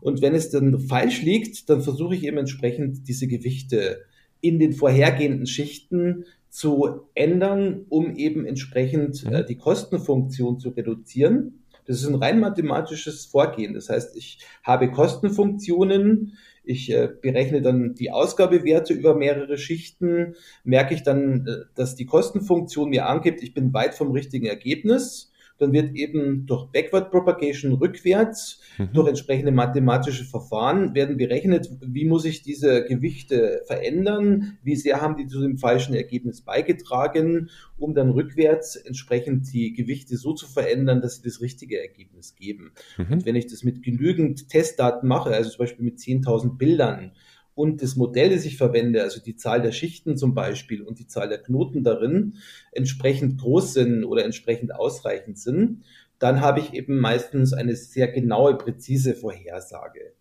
[0.00, 4.02] Und wenn es dann falsch liegt, dann versuche ich eben entsprechend diese Gewichte
[4.40, 11.64] in den vorhergehenden Schichten zu ändern, um eben entsprechend äh, die Kostenfunktion zu reduzieren.
[11.86, 13.74] Das ist ein rein mathematisches Vorgehen.
[13.74, 20.94] Das heißt, ich habe Kostenfunktionen, ich äh, berechne dann die Ausgabewerte über mehrere Schichten, merke
[20.94, 25.72] ich dann, äh, dass die Kostenfunktion mir angibt, ich bin weit vom richtigen Ergebnis dann
[25.72, 28.90] wird eben durch Backward Propagation rückwärts, mhm.
[28.92, 35.16] durch entsprechende mathematische Verfahren werden berechnet, wie muss ich diese Gewichte verändern, wie sehr haben
[35.16, 41.00] die zu dem falschen Ergebnis beigetragen, um dann rückwärts entsprechend die Gewichte so zu verändern,
[41.00, 42.72] dass sie das richtige Ergebnis geben.
[42.96, 43.12] Mhm.
[43.12, 47.12] Und wenn ich das mit genügend Testdaten mache, also zum Beispiel mit 10.000 Bildern,
[47.58, 51.08] und das Modell, das ich verwende, also die Zahl der Schichten zum Beispiel und die
[51.08, 52.34] Zahl der Knoten darin,
[52.70, 55.82] entsprechend groß sind oder entsprechend ausreichend sind,
[56.20, 60.12] dann habe ich eben meistens eine sehr genaue, präzise Vorhersage.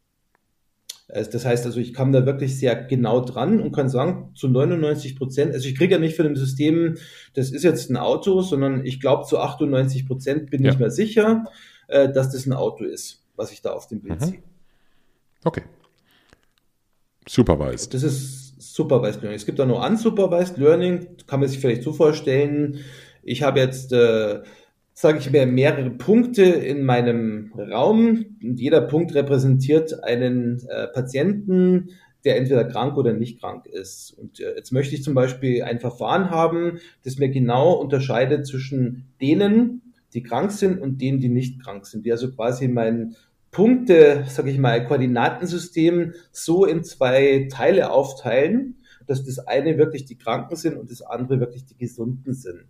[1.10, 4.48] Also das heißt also, ich kam da wirklich sehr genau dran und kann sagen, zu
[4.48, 6.98] 99 Prozent, also ich kriege ja nicht von dem System,
[7.36, 10.72] das ist jetzt ein Auto, sondern ich glaube, zu 98 Prozent bin ja.
[10.72, 11.46] ich mir sicher,
[11.88, 14.26] äh, dass das ein Auto ist, was ich da auf dem Bild mhm.
[14.26, 14.44] sehe.
[15.44, 15.62] Okay.
[17.28, 17.94] Supervised.
[17.94, 19.36] Das ist Supervised Learning.
[19.36, 22.80] Es gibt auch noch Unsupervised Learning, kann man sich vielleicht so vorstellen.
[23.24, 24.42] Ich habe jetzt, äh,
[24.94, 31.90] sage ich mir, mehrere Punkte in meinem Raum und jeder Punkt repräsentiert einen äh, Patienten,
[32.24, 34.12] der entweder krank oder nicht krank ist.
[34.12, 39.14] Und äh, jetzt möchte ich zum Beispiel ein Verfahren haben, das mir genau unterscheidet zwischen
[39.22, 43.16] denen, die krank sind und denen, die nicht krank sind, die also quasi mein
[43.58, 48.76] Punkte, sage ich mal, Koordinatensystem so in zwei Teile aufteilen,
[49.08, 52.66] dass das eine wirklich die Kranken sind und das andere wirklich die Gesunden sind.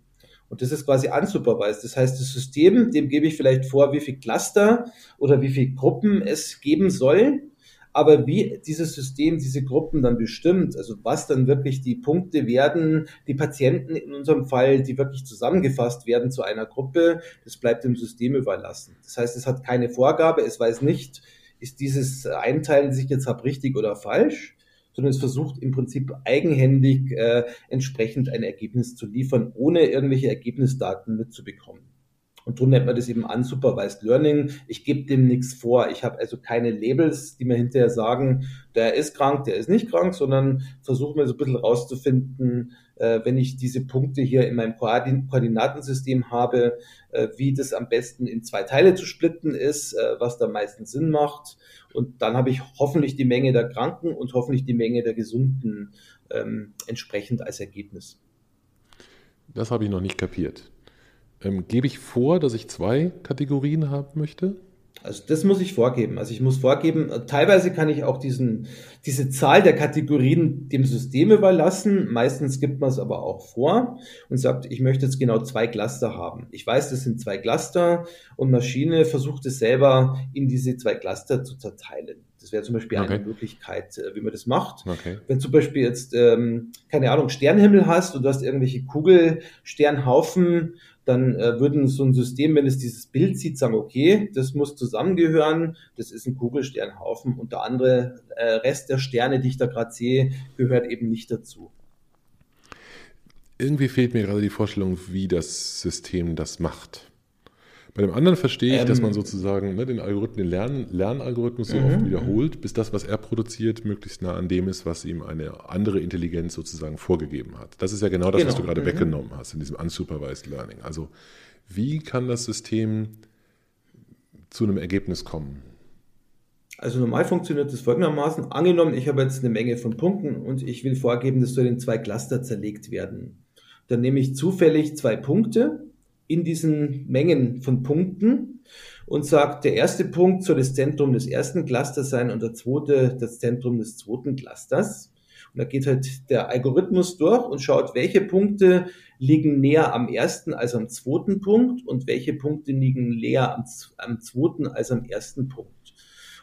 [0.48, 1.84] Und das ist quasi unsupervised.
[1.84, 4.86] Das heißt, das System, dem gebe ich vielleicht vor, wie viel Cluster
[5.18, 7.42] oder wie viel Gruppen es geben soll.
[7.98, 13.08] Aber wie dieses System diese Gruppen dann bestimmt, also was dann wirklich die Punkte werden,
[13.26, 17.96] die Patienten in unserem Fall, die wirklich zusammengefasst werden zu einer Gruppe, das bleibt dem
[17.96, 18.94] System überlassen.
[19.02, 21.22] Das heißt, es hat keine Vorgabe, es weiß nicht,
[21.58, 24.56] ist dieses Einteilen, das ich jetzt habe, richtig oder falsch,
[24.92, 31.16] sondern es versucht im Prinzip eigenhändig äh, entsprechend ein Ergebnis zu liefern, ohne irgendwelche Ergebnisdaten
[31.16, 31.82] mitzubekommen.
[32.48, 34.52] Und darum nennt man das eben Unsupervised Learning.
[34.68, 35.90] Ich gebe dem nichts vor.
[35.90, 39.90] Ich habe also keine Labels, die mir hinterher sagen, der ist krank, der ist nicht
[39.90, 44.54] krank, sondern versuche mir so ein bisschen rauszufinden, äh, wenn ich diese Punkte hier in
[44.54, 46.78] meinem Koordinatensystem habe,
[47.10, 50.86] äh, wie das am besten in zwei Teile zu splitten ist, äh, was da meisten
[50.86, 51.58] Sinn macht.
[51.92, 55.92] Und dann habe ich hoffentlich die Menge der Kranken und hoffentlich die Menge der Gesunden
[56.30, 58.18] ähm, entsprechend als Ergebnis.
[59.52, 60.70] Das habe ich noch nicht kapiert.
[61.42, 64.56] Ähm, gebe ich vor, dass ich zwei Kategorien haben möchte?
[65.02, 66.18] Also das muss ich vorgeben.
[66.18, 68.66] Also ich muss vorgeben, teilweise kann ich auch diesen,
[69.06, 72.08] diese Zahl der Kategorien dem System überlassen.
[72.10, 73.98] Meistens gibt man es aber auch vor
[74.28, 76.48] und sagt, ich möchte jetzt genau zwei Cluster haben.
[76.50, 81.44] Ich weiß, das sind zwei Cluster und Maschine versucht es selber in diese zwei Cluster
[81.44, 82.24] zu zerteilen.
[82.40, 83.14] Das wäre zum Beispiel okay.
[83.14, 84.86] eine Möglichkeit, äh, wie man das macht.
[84.86, 85.18] Okay.
[85.26, 90.74] Wenn zum Beispiel jetzt, ähm, keine Ahnung, Sternhimmel hast und du hast irgendwelche Kugelsternhaufen
[91.08, 94.76] dann äh, würden so ein System, wenn es dieses Bild sieht, sagen, okay, das muss
[94.76, 99.66] zusammengehören, das ist ein Kugelsternhaufen und der andere äh, Rest der Sterne, die ich da
[99.66, 101.70] gerade sehe, gehört eben nicht dazu.
[103.56, 107.07] Irgendwie fehlt mir gerade die Vorstellung, wie das System das macht.
[107.98, 111.66] Bei dem anderen verstehe ich, ähm, dass man sozusagen ne, den Algorithmus, den Lern, Lernalgorithmus
[111.66, 115.04] so oft mhm, wiederholt, bis das, was er produziert, möglichst nah an dem ist, was
[115.04, 117.74] ihm eine andere Intelligenz sozusagen vorgegeben hat.
[117.78, 118.52] Das ist ja genau das, genau.
[118.52, 118.86] was du gerade mhm.
[118.86, 120.80] weggenommen hast in diesem unsupervised Learning.
[120.80, 121.08] Also
[121.66, 123.08] wie kann das System
[124.48, 125.64] zu einem Ergebnis kommen?
[126.78, 128.52] Also normal funktioniert das folgendermaßen.
[128.52, 131.80] Angenommen, ich habe jetzt eine Menge von Punkten und ich will vorgeben, das soll in
[131.80, 133.42] zwei Cluster zerlegt werden.
[133.88, 135.87] Dann nehme ich zufällig zwei Punkte
[136.28, 138.60] in diesen Mengen von Punkten
[139.06, 143.16] und sagt, der erste Punkt soll das Zentrum des ersten Clusters sein und der zweite
[143.18, 145.12] das Zentrum des zweiten Clusters.
[145.54, 148.86] Und da geht halt der Algorithmus durch und schaut, welche Punkte
[149.18, 153.64] liegen näher am ersten als am zweiten Punkt und welche Punkte liegen näher am,
[153.96, 155.72] am zweiten als am ersten Punkt.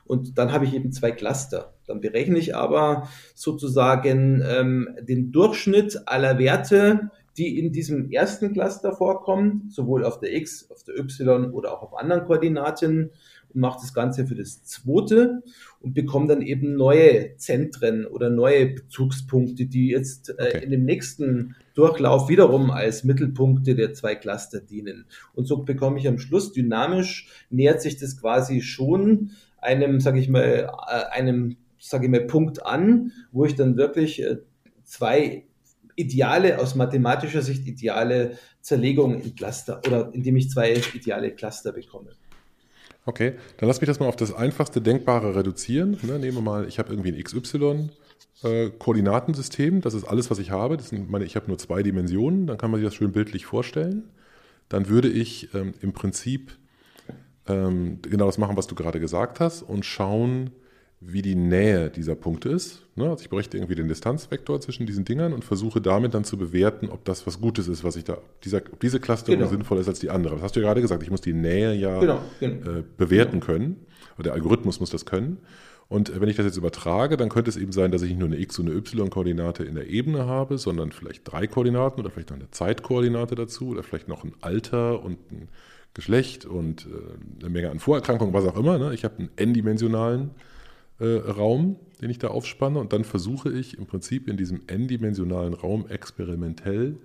[0.06, 1.74] Und dann habe ich eben zwei Cluster.
[1.88, 8.94] Dann berechne ich aber sozusagen ähm, den Durchschnitt aller Werte die in diesem ersten Cluster
[8.94, 13.12] vorkommen, sowohl auf der X, auf der Y oder auch auf anderen Koordinaten
[13.54, 15.44] und mache das Ganze für das zweite
[15.82, 20.64] und bekomme dann eben neue Zentren oder neue Bezugspunkte, die jetzt äh, okay.
[20.64, 25.06] in dem nächsten Durchlauf wiederum als Mittelpunkte der zwei Cluster dienen.
[25.34, 30.30] Und so bekomme ich am Schluss dynamisch, nähert sich das quasi schon einem, sage ich
[30.30, 34.38] mal, äh, einem, sage ich mal, Punkt an, wo ich dann wirklich äh,
[34.84, 35.45] zwei
[35.96, 42.12] ideale, aus mathematischer Sicht ideale Zerlegung in Cluster oder indem ich zwei ideale Cluster bekomme.
[43.06, 46.00] Okay, dann lass mich das mal auf das einfachste Denkbare reduzieren.
[46.02, 49.78] Ne, nehmen wir mal, ich habe irgendwie ein XY-Koordinatensystem.
[49.78, 50.82] Äh, das ist alles, was ich habe.
[50.82, 52.48] Sind meine, ich habe nur zwei Dimensionen.
[52.48, 54.06] Dann kann man sich das schön bildlich vorstellen.
[54.70, 56.58] Dann würde ich ähm, im Prinzip
[57.48, 60.50] ähm, genau das machen, was du gerade gesagt hast und schauen,
[61.08, 62.84] wie die Nähe dieser Punkte ist.
[62.96, 63.10] Ne?
[63.10, 66.90] Also ich berechne irgendwie den Distanzvektor zwischen diesen Dingern und versuche damit dann zu bewerten,
[66.90, 69.52] ob das was Gutes ist, was ich da, dieser, diese Clusterung genau.
[69.52, 70.36] sinnvoller ist als die andere.
[70.36, 72.80] Das hast du ja gerade gesagt, ich muss die Nähe ja genau, genau.
[72.80, 73.46] Äh, bewerten genau.
[73.46, 73.86] können.
[74.16, 75.38] Oder der Algorithmus muss das können.
[75.88, 78.28] Und wenn ich das jetzt übertrage, dann könnte es eben sein, dass ich nicht nur
[78.28, 82.32] eine x- und eine y-Koordinate in der Ebene habe, sondern vielleicht drei Koordinaten oder vielleicht
[82.32, 85.50] noch eine Zeitkoordinate dazu oder vielleicht noch ein Alter und ein
[85.94, 88.80] Geschlecht und äh, eine Menge an Vorerkrankungen, was auch immer.
[88.80, 88.94] Ne?
[88.96, 90.32] Ich habe einen n-dimensionalen
[91.00, 92.80] äh, Raum, den ich da aufspanne.
[92.80, 96.98] Und dann versuche ich im Prinzip in diesem n-dimensionalen Raum experimentell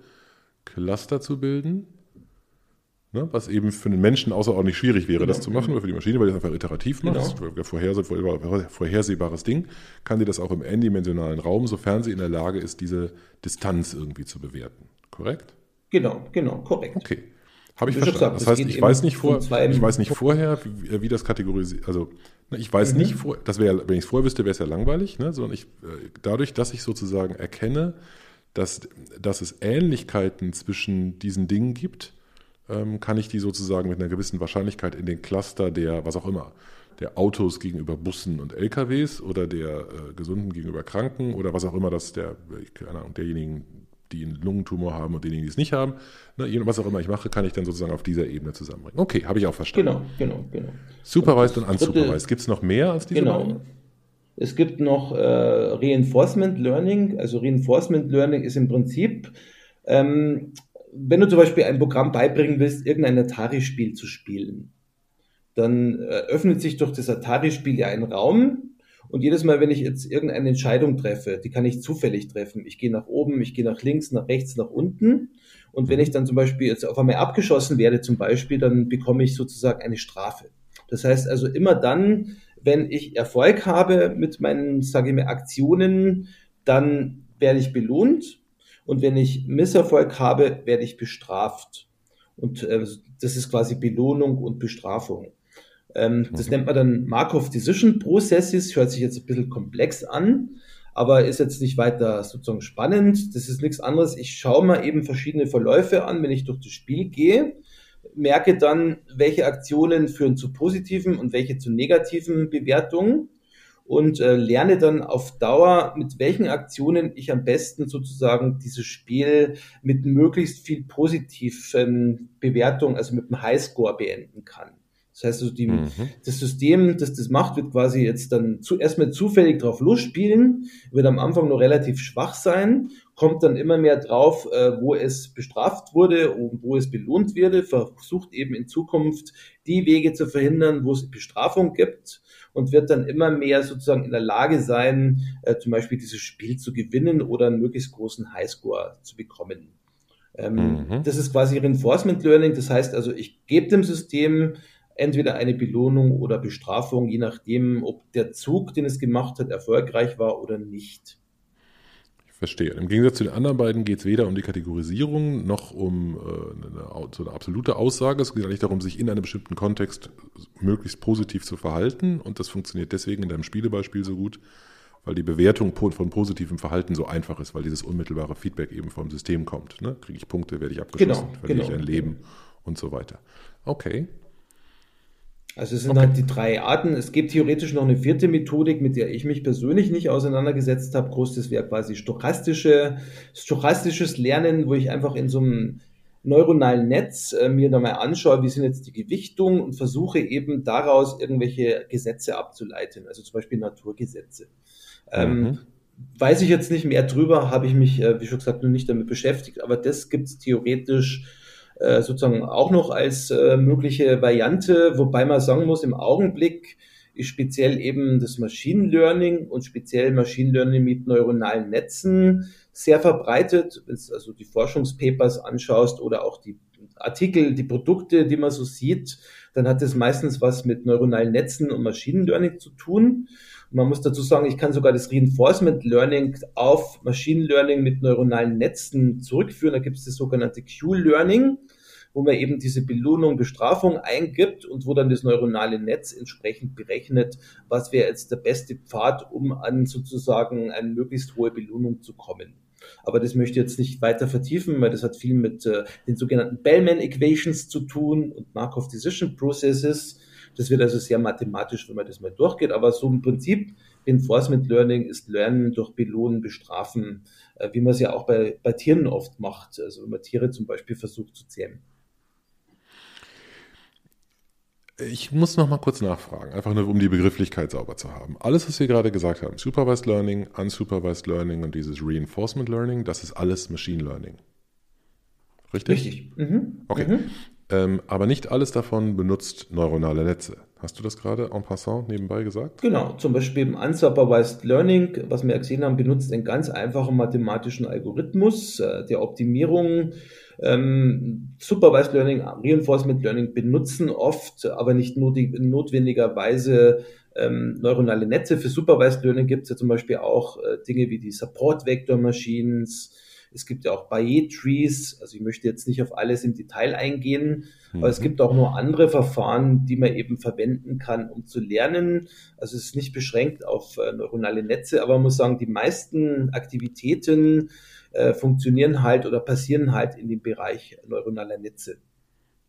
[0.65, 1.87] Cluster zu bilden.
[3.13, 5.33] Ne, was eben für den Menschen außerordentlich schwierig wäre, genau.
[5.33, 7.15] das zu machen, oder für die Maschine, weil das einfach iterativ macht.
[7.15, 7.51] Genau.
[7.53, 9.67] Das ist ein vorhersehbares Ding.
[10.05, 13.11] Kann die das auch im n-dimensionalen Raum, sofern sie in der Lage ist, diese
[13.43, 14.85] Distanz irgendwie zu bewerten.
[15.09, 15.53] Korrekt?
[15.89, 16.95] Genau, genau, korrekt.
[16.95, 17.23] Okay.
[17.75, 18.19] Habe ich verstanden.
[18.19, 19.51] Gesagt, das heißt, ich weiß, nicht vor, ich
[19.81, 22.11] weiß nicht vorher, wie, wie das kategorisiert, also
[22.51, 22.99] ich weiß mhm.
[22.99, 25.33] nicht, das wäre, wenn ich es vorher wüsste, wäre es ja langweilig, ne?
[25.33, 27.93] sondern ich, äh, dadurch, dass ich sozusagen erkenne,
[28.53, 28.81] dass,
[29.19, 32.13] dass es Ähnlichkeiten zwischen diesen Dingen gibt,
[32.69, 36.27] ähm, kann ich die sozusagen mit einer gewissen Wahrscheinlichkeit in den Cluster der, was auch
[36.27, 36.51] immer,
[36.99, 41.73] der Autos gegenüber Bussen und LKWs oder der äh, Gesunden gegenüber Kranken oder was auch
[41.73, 42.35] immer das der,
[42.73, 43.65] keine Ahnung, derjenigen
[44.11, 45.93] die einen Lungentumor haben und diejenigen, die es nicht haben.
[46.37, 48.99] Ne, was auch immer ich mache, kann ich dann sozusagen auf dieser Ebene zusammenbringen.
[48.99, 49.87] Okay, habe ich auch verstanden.
[49.87, 50.69] Genau, genau, genau.
[51.03, 52.27] Supervised und unsupervised.
[52.27, 53.39] Gibt es noch mehr als diese Genau.
[53.39, 53.61] Beiden?
[54.37, 57.19] Es gibt noch äh, Reinforcement Learning.
[57.19, 59.31] Also Reinforcement Learning ist im Prinzip,
[59.85, 60.53] ähm,
[60.93, 64.73] wenn du zum Beispiel ein Programm beibringen willst, irgendein Atari-Spiel zu spielen,
[65.55, 68.70] dann äh, öffnet sich durch das Atari-Spiel ja ein Raum,
[69.11, 72.65] und jedes Mal, wenn ich jetzt irgendeine Entscheidung treffe, die kann ich zufällig treffen.
[72.65, 75.31] Ich gehe nach oben, ich gehe nach links, nach rechts, nach unten.
[75.73, 79.25] Und wenn ich dann zum Beispiel jetzt auf einmal abgeschossen werde, zum Beispiel, dann bekomme
[79.25, 80.49] ich sozusagen eine Strafe.
[80.87, 86.29] Das heißt also immer dann, wenn ich Erfolg habe mit meinen, sage ich mal, Aktionen,
[86.63, 88.39] dann werde ich belohnt.
[88.85, 91.89] Und wenn ich Misserfolg habe, werde ich bestraft.
[92.37, 92.85] Und äh,
[93.19, 95.33] das ist quasi Belohnung und Bestrafung.
[95.95, 96.51] Ähm, das mhm.
[96.51, 100.57] nennt man dann Markov Decision Processes, hört sich jetzt ein bisschen komplex an,
[100.93, 103.35] aber ist jetzt nicht weiter sozusagen spannend.
[103.35, 104.17] Das ist nichts anderes.
[104.17, 107.55] Ich schaue mir eben verschiedene Verläufe an, wenn ich durch das Spiel gehe,
[108.15, 113.29] merke dann, welche Aktionen führen zu positiven und welche zu negativen Bewertungen
[113.85, 119.55] und äh, lerne dann auf Dauer, mit welchen Aktionen ich am besten sozusagen dieses Spiel
[119.81, 124.71] mit möglichst viel positiven Bewertungen, also mit einem Highscore beenden kann.
[125.13, 125.89] Das heißt, also die, mhm.
[126.25, 131.05] das System, das das macht, wird quasi jetzt dann zu, erstmal zufällig drauf losspielen, wird
[131.05, 135.93] am Anfang noch relativ schwach sein, kommt dann immer mehr drauf, äh, wo es bestraft
[135.93, 139.33] wurde und wo es belohnt wurde, versucht eben in Zukunft
[139.67, 142.21] die Wege zu verhindern, wo es Bestrafung gibt
[142.53, 146.57] und wird dann immer mehr sozusagen in der Lage sein, äh, zum Beispiel dieses Spiel
[146.57, 149.73] zu gewinnen oder einen möglichst großen Highscore zu bekommen.
[150.35, 150.55] Ähm,
[150.89, 151.03] mhm.
[151.03, 152.53] Das ist quasi Reinforcement Learning.
[152.53, 154.53] Das heißt also, ich gebe dem System
[154.95, 160.19] entweder eine Belohnung oder Bestrafung, je nachdem, ob der Zug, den es gemacht hat, erfolgreich
[160.19, 161.17] war oder nicht.
[162.27, 162.71] Ich verstehe.
[162.71, 166.19] Im Gegensatz zu den anderen beiden geht es weder um die Kategorisierung noch um äh,
[166.19, 168.21] eine, so eine absolute Aussage.
[168.21, 170.09] Es geht eigentlich darum, sich in einem bestimmten Kontext
[170.59, 172.19] möglichst positiv zu verhalten.
[172.19, 174.39] Und das funktioniert deswegen in deinem Spielebeispiel so gut,
[175.05, 179.09] weil die Bewertung von positivem Verhalten so einfach ist, weil dieses unmittelbare Feedback eben vom
[179.09, 179.81] System kommt.
[179.81, 179.95] Ne?
[180.01, 181.69] Kriege ich Punkte, werde ich abgeschlossen, genau, verliere genau.
[181.69, 182.17] ich ein Leben
[182.63, 183.19] und so weiter.
[183.65, 184.07] Okay,
[185.55, 185.99] also es sind okay.
[185.99, 186.93] halt die drei Arten.
[186.93, 191.09] Es gibt theoretisch noch eine vierte Methodik, mit der ich mich persönlich nicht auseinandergesetzt habe.
[191.09, 192.97] Groß, das wäre quasi stochastische,
[193.33, 195.81] stochastisches Lernen, wo ich einfach in so einem
[196.23, 201.19] neuronalen Netz äh, mir nochmal anschaue, wie sind jetzt die Gewichtungen und versuche eben daraus
[201.19, 204.47] irgendwelche Gesetze abzuleiten, also zum Beispiel Naturgesetze.
[205.11, 205.59] Ähm, mhm.
[206.19, 208.87] weiß ich jetzt nicht mehr drüber, habe ich mich, äh, wie schon gesagt, noch nicht
[208.87, 211.25] damit beschäftigt, aber das gibt es theoretisch
[211.81, 216.77] äh, sozusagen auch noch als äh, mögliche Variante, wobei man sagen muss, im Augenblick
[217.13, 223.83] ist speziell eben das Machine Learning und speziell Machine Learning mit neuronalen Netzen sehr verbreitet.
[223.85, 226.57] Wenn du also die Forschungspapers anschaust oder auch die
[226.95, 229.17] Artikel, die Produkte, die man so sieht,
[229.53, 233.27] dann hat es meistens was mit neuronalen Netzen und Machine Learning zu tun.
[233.71, 238.57] Man muss dazu sagen, ich kann sogar das Reinforcement Learning auf Machine Learning mit neuronalen
[238.57, 239.73] Netzen zurückführen.
[239.73, 241.57] Da gibt es das sogenannte Q-Learning
[242.13, 247.37] wo man eben diese Belohnung, Bestrafung eingibt und wo dann das neuronale Netz entsprechend berechnet,
[247.67, 252.55] was wäre jetzt der beste Pfad, um an sozusagen eine möglichst hohe Belohnung zu kommen.
[253.03, 256.15] Aber das möchte ich jetzt nicht weiter vertiefen, weil das hat viel mit äh, den
[256.15, 260.19] sogenannten Bellman Equations zu tun und Markov Decision Processes.
[260.57, 262.71] Das wird also sehr mathematisch, wenn man das mal durchgeht.
[262.71, 263.73] Aber so im Prinzip
[264.07, 267.23] Reinforcement Learning ist Lernen durch Belohnen, Bestrafen,
[267.55, 269.79] äh, wie man es ja auch bei, bei Tieren oft macht.
[269.79, 271.81] Also wenn man Tiere zum Beispiel versucht zu zähmen.
[275.09, 278.35] Ich muss noch mal kurz nachfragen, einfach nur um die Begrifflichkeit sauber zu haben.
[278.39, 283.23] Alles, was wir gerade gesagt haben, Supervised Learning, Unsupervised Learning und dieses Reinforcement Learning, das
[283.23, 284.37] ist alles Machine Learning.
[285.73, 286.05] Richtig?
[286.05, 286.37] Richtig.
[286.37, 286.81] Mhm.
[286.87, 287.07] Okay.
[287.07, 287.19] Mhm.
[287.69, 290.57] Ähm, aber nicht alles davon benutzt neuronale Netze.
[290.81, 292.81] Hast du das gerade en passant nebenbei gesagt?
[292.81, 297.85] Genau, zum Beispiel im Unsupervised Learning, was wir gesehen haben, benutzt einen ganz einfachen mathematischen
[297.85, 300.13] Algorithmus äh, der Optimierung.
[300.59, 307.05] Ähm, Supervised Learning, Reinforcement Learning benutzen oft, aber nicht notwendigerweise
[307.35, 308.57] ähm, neuronale Netze.
[308.57, 312.17] Für Supervised Learning gibt es ja zum Beispiel auch äh, Dinge wie die Support Vector
[312.17, 313.15] Machines,
[313.53, 317.65] es gibt ja auch Bayet-Trees, also ich möchte jetzt nicht auf alles im Detail eingehen,
[317.91, 317.99] mhm.
[317.99, 318.23] aber es mhm.
[318.23, 322.27] gibt auch nur andere Verfahren, die man eben verwenden kann, um zu lernen.
[322.57, 326.49] Also es ist nicht beschränkt auf äh, neuronale Netze, aber man muss sagen, die meisten
[326.51, 327.69] Aktivitäten
[328.11, 331.97] äh, funktionieren halt oder passieren halt in dem Bereich neuronaler Netze.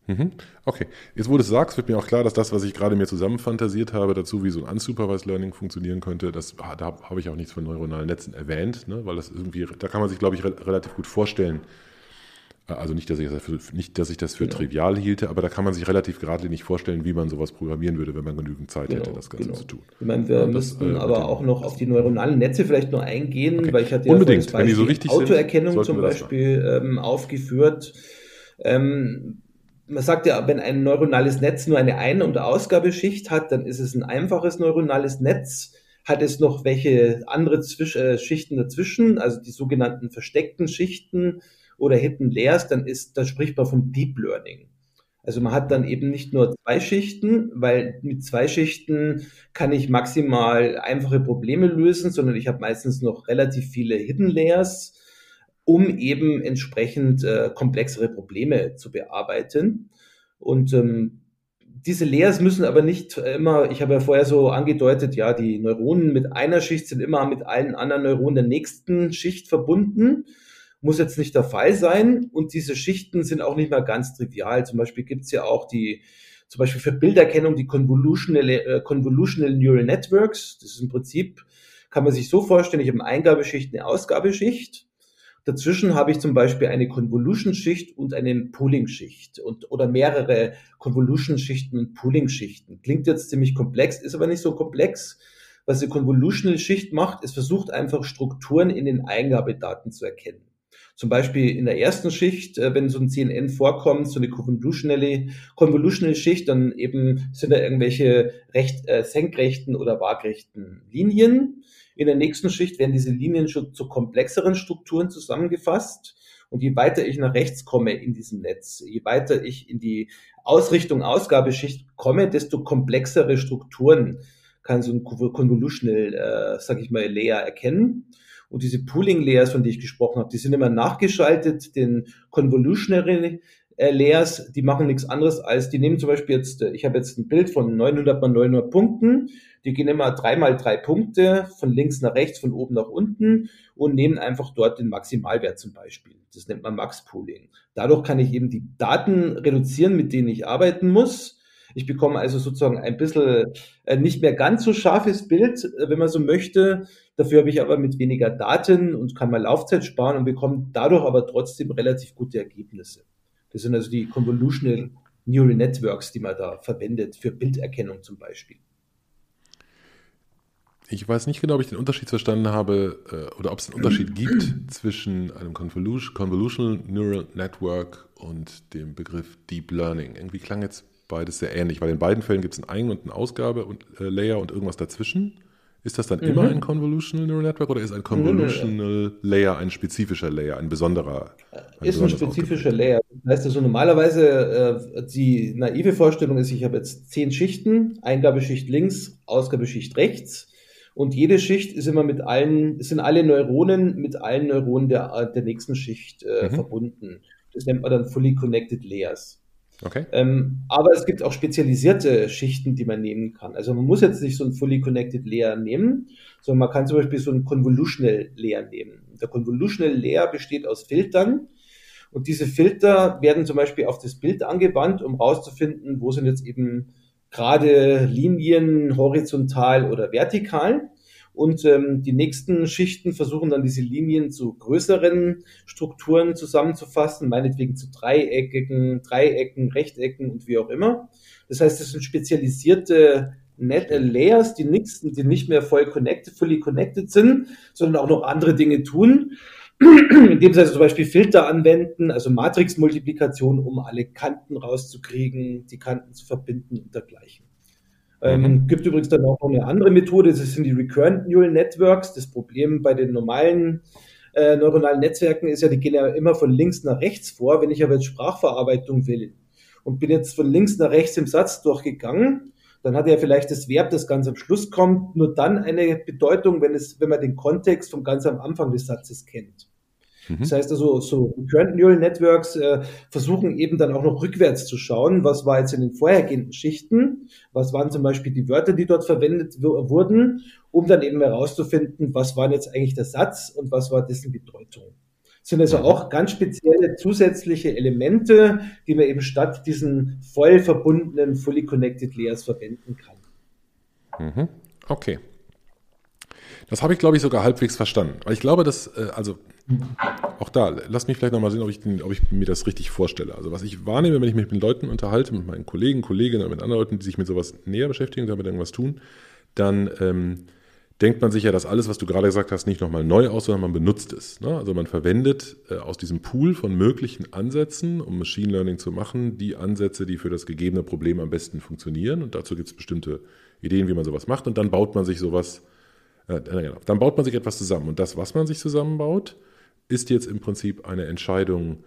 [0.07, 0.32] Mhm.
[0.64, 2.96] Okay, jetzt wo du es sagst, wird mir auch klar, dass das, was ich gerade
[2.96, 7.20] mir zusammenfantasiert habe, dazu wie so ein Unsupervised Learning funktionieren könnte, das, ah, da habe
[7.20, 10.18] ich auch nichts von neuronalen Netzen erwähnt, ne, weil das irgendwie, da kann man sich,
[10.18, 11.61] glaube ich, re relativ gut vorstellen.
[12.68, 14.57] Äh, also nicht, dass ich das für, nicht, dass ich das für genau.
[14.57, 18.14] trivial hielte, aber da kann man sich relativ geradlinig vorstellen, wie man sowas programmieren würde,
[18.14, 19.59] wenn man genügend Zeit genau, hätte, das Ganze genau.
[19.59, 19.82] zu tun.
[20.00, 23.03] Ich meine, wir ja, müssten äh, aber auch noch auf die neuronalen Netze vielleicht nur
[23.03, 23.72] eingehen, okay.
[23.72, 27.92] weil ich hatte ja Unbedingt, wenn die so wichtig Autoerkennung zum Beispiel ähm, aufgeführt.
[28.64, 29.42] Ähm,
[29.87, 33.80] man sagt ja, wenn ein neuronales Netz nur eine Ein- und Ausgabeschicht hat, dann ist
[33.80, 35.74] es ein einfaches neuronales Netz.
[36.05, 41.43] Hat es noch welche andere Zwisch äh, Schichten dazwischen, also die sogenannten versteckten Schichten
[41.78, 44.68] oder Hidden Layers, dann ist, da spricht man vom Deep Learning.
[45.24, 49.89] Also man hat dann eben nicht nur zwei Schichten, weil mit zwei Schichten kann ich
[49.89, 54.99] maximal einfache Probleme lösen, sondern ich habe meistens noch relativ viele Hidden Layers
[55.64, 59.90] um eben entsprechend äh, komplexere Probleme zu bearbeiten.
[60.38, 61.22] Und ähm,
[61.86, 66.12] diese Layers müssen aber nicht immer, ich habe ja vorher so angedeutet, ja, die Neuronen
[66.12, 70.26] mit einer Schicht sind immer mit allen anderen Neuronen der nächsten Schicht verbunden.
[70.80, 72.28] Muss jetzt nicht der Fall sein.
[72.32, 74.64] Und diese Schichten sind auch nicht mehr ganz trivial.
[74.66, 76.02] Zum Beispiel gibt es ja auch die,
[76.48, 80.58] zum Beispiel für Bilderkennung die Convolutional, äh, Convolutional Neural Networks.
[80.60, 81.44] Das ist im Prinzip,
[81.90, 84.86] kann man sich so vorstellen, ich habe eine Eingabeschicht, eine Ausgabeschicht.
[85.45, 91.95] Dazwischen habe ich zum Beispiel eine Convolution-Schicht und eine Pooling-Schicht und, oder mehrere Convolution-Schichten und
[91.95, 92.80] Pooling-Schichten.
[92.82, 95.18] Klingt jetzt ziemlich komplex, ist aber nicht so komplex.
[95.66, 100.43] Was die Convolutional-Schicht macht, ist versucht einfach Strukturen in den Eingabedaten zu erkennen.
[101.03, 105.26] Zum Beispiel in der ersten Schicht, äh, wenn so ein CNN vorkommt, so eine convolutional,
[105.57, 111.64] convolutional Schicht, dann eben sind da irgendwelche recht, äh, senkrechten oder waagrechten Linien.
[111.96, 116.14] In der nächsten Schicht werden diese Linien schon zu komplexeren Strukturen zusammengefasst.
[116.50, 120.09] Und je weiter ich nach rechts komme in diesem Netz, je weiter ich in die
[120.44, 124.20] Ausrichtung Ausgabeschicht komme, desto komplexere Strukturen
[124.62, 128.07] kann so ein Convolutional, äh, sag ich mal, Layer erkennen.
[128.53, 133.40] Und diese Pooling Layers, von denen ich gesprochen habe, die sind immer nachgeschaltet, den Convolutionary
[133.76, 136.98] äh, Layers, die machen nichts anderes als, die nehmen zum Beispiel jetzt, äh, ich habe
[136.98, 139.30] jetzt ein Bild von 900 mal 900 Punkten
[139.64, 143.48] die gehen immer drei mal drei Punkte von links nach rechts, von oben nach unten
[143.74, 146.14] und nehmen einfach dort den Maximalwert zum Beispiel.
[146.34, 147.50] Das nennt man Max-Pooling.
[147.74, 151.38] Dadurch kann ich eben die Daten reduzieren, mit denen ich arbeiten muss.
[151.74, 153.53] Ich bekomme also sozusagen ein bisschen
[153.84, 156.86] äh, nicht mehr ganz so scharfes Bild, wenn man so möchte.
[157.16, 161.04] Dafür habe ich aber mit weniger Daten und kann mal Laufzeit sparen und bekomme dadurch
[161.04, 163.04] aber trotzdem relativ gute Ergebnisse.
[163.50, 164.90] Das sind also die Convolutional
[165.26, 168.56] Neural Networks, die man da verwendet für Bilderkennung zum Beispiel.
[170.88, 173.76] Ich weiß nicht genau, ob ich den Unterschied verstanden habe äh, oder ob es einen
[173.76, 180.16] Unterschied gibt zwischen einem Convolution, Convolutional Neural Network und dem Begriff Deep Learning.
[180.16, 183.02] Irgendwie klang jetzt beides sehr ähnlich, weil in beiden Fällen gibt es einen Ein- und
[183.02, 183.68] einen Ausgabe-Layer
[184.38, 185.34] und, äh, und irgendwas dazwischen.
[185.85, 186.28] Ist das dann mhm.
[186.28, 191.35] immer ein Convolutional Neural Network oder ist ein Convolutional Layer ein spezifischer Layer, ein besonderer?
[191.51, 193.01] Ein ist ein spezifischer Layer.
[193.24, 198.68] Das heißt also normalerweise äh, die naive Vorstellung ist, ich habe jetzt zehn Schichten, Eingabeschicht
[198.68, 200.49] links, Ausgabeschicht rechts
[200.95, 205.43] und jede Schicht ist immer mit allen, sind alle Neuronen mit allen Neuronen der, der
[205.43, 206.55] nächsten Schicht äh, mhm.
[206.55, 207.20] verbunden.
[207.55, 209.41] Das nennt man dann Fully Connected Layers.
[209.85, 210.07] Okay.
[210.12, 213.57] Ähm, aber es gibt auch spezialisierte Schichten, die man nehmen kann.
[213.57, 216.09] Also man muss jetzt nicht so ein Fully Connected Layer nehmen,
[216.41, 219.03] sondern man kann zum Beispiel so ein Convolutional Layer nehmen.
[219.20, 221.49] Der Convolutional Layer besteht aus Filtern
[222.12, 226.47] und diese Filter werden zum Beispiel auf das Bild angewandt, um herauszufinden, wo sind jetzt
[226.47, 226.95] eben
[227.30, 230.91] gerade Linien horizontal oder vertikal.
[231.35, 237.91] Und ähm, die nächsten Schichten versuchen dann diese Linien zu größeren Strukturen zusammenzufassen, meinetwegen zu
[237.91, 241.09] Dreieckigen, Dreiecken, Rechtecken und wie auch immer.
[241.49, 246.59] Das heißt, das sind spezialisierte Net Layers, die, nix, die nicht mehr voll connected, fully
[246.59, 249.33] connected sind, sondern auch noch andere Dinge tun.
[249.80, 256.12] Indem sie also zum Beispiel Filter anwenden, also Matrixmultiplikation, um alle Kanten rauszukriegen, die Kanten
[256.12, 257.47] zu verbinden und dergleichen.
[258.23, 258.66] Ähm, mhm.
[258.68, 262.14] gibt übrigens dann auch noch eine andere Methode, das sind die Recurrent Neural Networks.
[262.14, 263.83] Das Problem bei den normalen
[264.35, 267.61] äh, neuronalen Netzwerken ist ja, die gehen ja immer von links nach rechts vor.
[267.61, 269.35] Wenn ich aber jetzt Sprachverarbeitung will
[269.83, 272.53] und bin jetzt von links nach rechts im Satz durchgegangen,
[272.85, 276.61] dann hat ja vielleicht das Verb, das ganz am Schluss kommt, nur dann eine Bedeutung,
[276.61, 279.68] wenn, es, wenn man den Kontext vom ganz am Anfang des Satzes kennt.
[280.29, 280.39] Mhm.
[280.41, 284.77] Das heißt also, so Recurrent Neural Networks äh, versuchen eben dann auch noch rückwärts zu
[284.77, 288.87] schauen, was war jetzt in den vorhergehenden Schichten, was waren zum Beispiel die Wörter, die
[288.87, 293.91] dort verwendet wurden, um dann eben herauszufinden, was war jetzt eigentlich der Satz und was
[293.91, 294.95] war dessen Bedeutung.
[295.41, 301.35] Das sind also auch ganz spezielle zusätzliche Elemente, die man eben statt diesen voll verbundenen
[301.35, 303.16] Fully Connected Layers verwenden kann.
[304.25, 304.49] Mhm.
[304.89, 305.18] Okay.
[306.68, 308.20] Das habe ich, glaube ich, sogar halbwegs verstanden.
[308.24, 309.38] Weil ich glaube, dass, äh, also
[310.38, 312.90] auch da, lass mich vielleicht nochmal sehen, ob ich, den, ob ich mir das richtig
[312.90, 313.34] vorstelle.
[313.34, 316.50] Also was ich wahrnehme, wenn ich mich mit Leuten unterhalte, mit meinen Kollegen, Kolleginnen oder
[316.50, 319.00] mit anderen Leuten, die sich mit sowas näher beschäftigen, damit irgendwas tun,
[319.54, 320.46] dann ähm,
[321.00, 323.46] denkt man sich ja, dass alles, was du gerade gesagt hast, nicht nochmal neu aus,
[323.46, 324.40] sondern man benutzt es.
[324.40, 324.56] Ne?
[324.56, 329.38] Also man verwendet äh, aus diesem Pool von möglichen Ansätzen, um Machine Learning zu machen,
[329.38, 332.22] die Ansätze, die für das gegebene Problem am besten funktionieren.
[332.22, 333.20] Und dazu gibt es bestimmte
[333.60, 334.46] Ideen, wie man sowas macht.
[334.46, 335.62] Und dann baut man sich sowas,
[336.29, 337.89] äh, genau, dann baut man sich etwas zusammen.
[337.89, 339.37] Und das, was man sich zusammenbaut,
[339.89, 341.85] ist jetzt im Prinzip eine Entscheidung,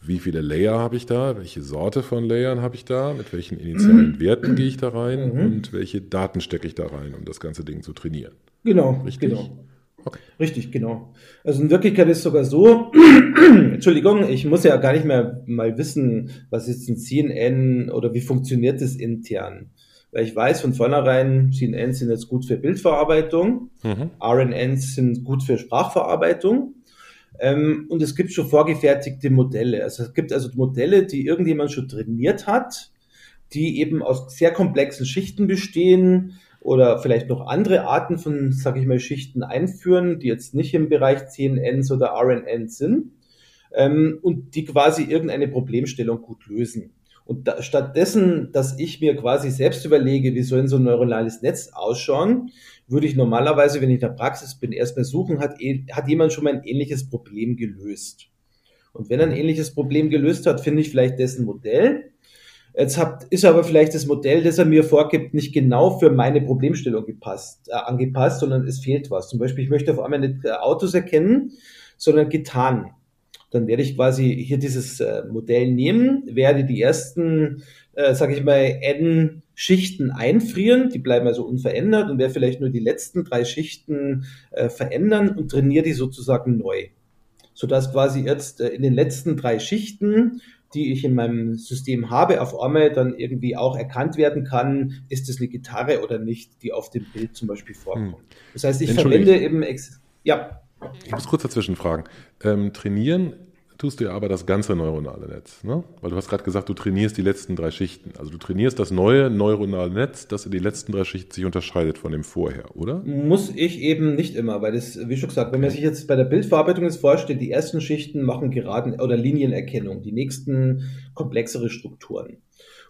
[0.00, 3.58] wie viele Layer habe ich da, welche Sorte von Layern habe ich da, mit welchen
[3.58, 4.20] initialen.
[4.20, 5.40] Werten gehe ich da rein mhm.
[5.40, 8.34] und welche Daten stecke ich da rein, um das ganze Ding zu trainieren.
[8.64, 9.30] Genau, Richtig?
[9.30, 9.64] genau.
[10.04, 10.20] Okay.
[10.38, 11.12] Richtig, genau.
[11.42, 12.92] Also in Wirklichkeit ist es sogar so,
[13.72, 18.20] Entschuldigung, ich muss ja gar nicht mehr mal wissen, was ist ein CNN oder wie
[18.20, 19.70] funktioniert das intern.
[20.10, 24.10] Weil ich weiß von vornherein, CNNs sind jetzt gut für Bildverarbeitung, mhm.
[24.22, 26.74] RNNs sind gut für Sprachverarbeitung
[27.38, 29.84] ähm, und es gibt schon vorgefertigte Modelle.
[29.84, 32.90] Also es gibt also Modelle, die irgendjemand schon trainiert hat,
[33.52, 38.86] die eben aus sehr komplexen Schichten bestehen oder vielleicht noch andere Arten von, sage ich
[38.86, 43.12] mal, Schichten einführen, die jetzt nicht im Bereich CNNs oder RNNs sind
[43.72, 46.90] ähm, und die quasi irgendeine Problemstellung gut lösen.
[47.28, 51.68] Und da, stattdessen, dass ich mir quasi selbst überlege, wie soll so ein neuronales Netz
[51.74, 52.52] ausschauen,
[52.86, 56.32] würde ich normalerweise, wenn ich in der Praxis bin, erstmal suchen, hat, eh, hat jemand
[56.32, 58.28] schon mal ein ähnliches Problem gelöst.
[58.94, 62.12] Und wenn er ein ähnliches Problem gelöst hat, finde ich vielleicht dessen Modell.
[62.74, 66.40] Jetzt hat, ist aber vielleicht das Modell, das er mir vorgibt, nicht genau für meine
[66.40, 69.28] Problemstellung gepasst, äh, angepasst, sondern es fehlt was.
[69.28, 71.52] Zum Beispiel, ich möchte auf einmal nicht äh, Autos erkennen,
[71.98, 72.94] sondern getan.
[73.50, 77.62] Dann werde ich quasi hier dieses äh, Modell nehmen, werde die ersten,
[77.94, 82.70] äh, sage ich mal, n Schichten einfrieren, die bleiben also unverändert und werde vielleicht nur
[82.70, 86.88] die letzten drei Schichten äh, verändern und trainiere die sozusagen neu.
[87.54, 90.42] Sodass quasi jetzt äh, in den letzten drei Schichten,
[90.74, 95.28] die ich in meinem System habe, auf einmal dann irgendwie auch erkannt werden kann, ist
[95.28, 98.12] es eine Gitarre oder nicht, die auf dem Bild zum Beispiel vorkommt.
[98.12, 98.36] Hm.
[98.52, 99.64] Das heißt, ich verwende eben,
[100.22, 100.60] ja.
[101.04, 102.04] Ich muss kurz dazwischen fragen.
[102.42, 103.34] Ähm, trainieren
[103.78, 105.62] tust du ja aber das ganze neuronale Netz.
[105.62, 105.84] Ne?
[106.00, 108.10] Weil du hast gerade gesagt, du trainierst die letzten drei Schichten.
[108.18, 111.96] Also du trainierst das neue neuronale Netz, das in den letzten drei Schichten sich unterscheidet
[111.96, 113.02] von dem vorher, oder?
[113.04, 116.16] Muss ich eben nicht immer, weil das, wie schon gesagt, wenn man sich jetzt bei
[116.16, 120.82] der Bildverarbeitung jetzt vorstellt, die ersten Schichten machen Geraden- oder Linienerkennung, die nächsten
[121.14, 122.38] komplexere Strukturen.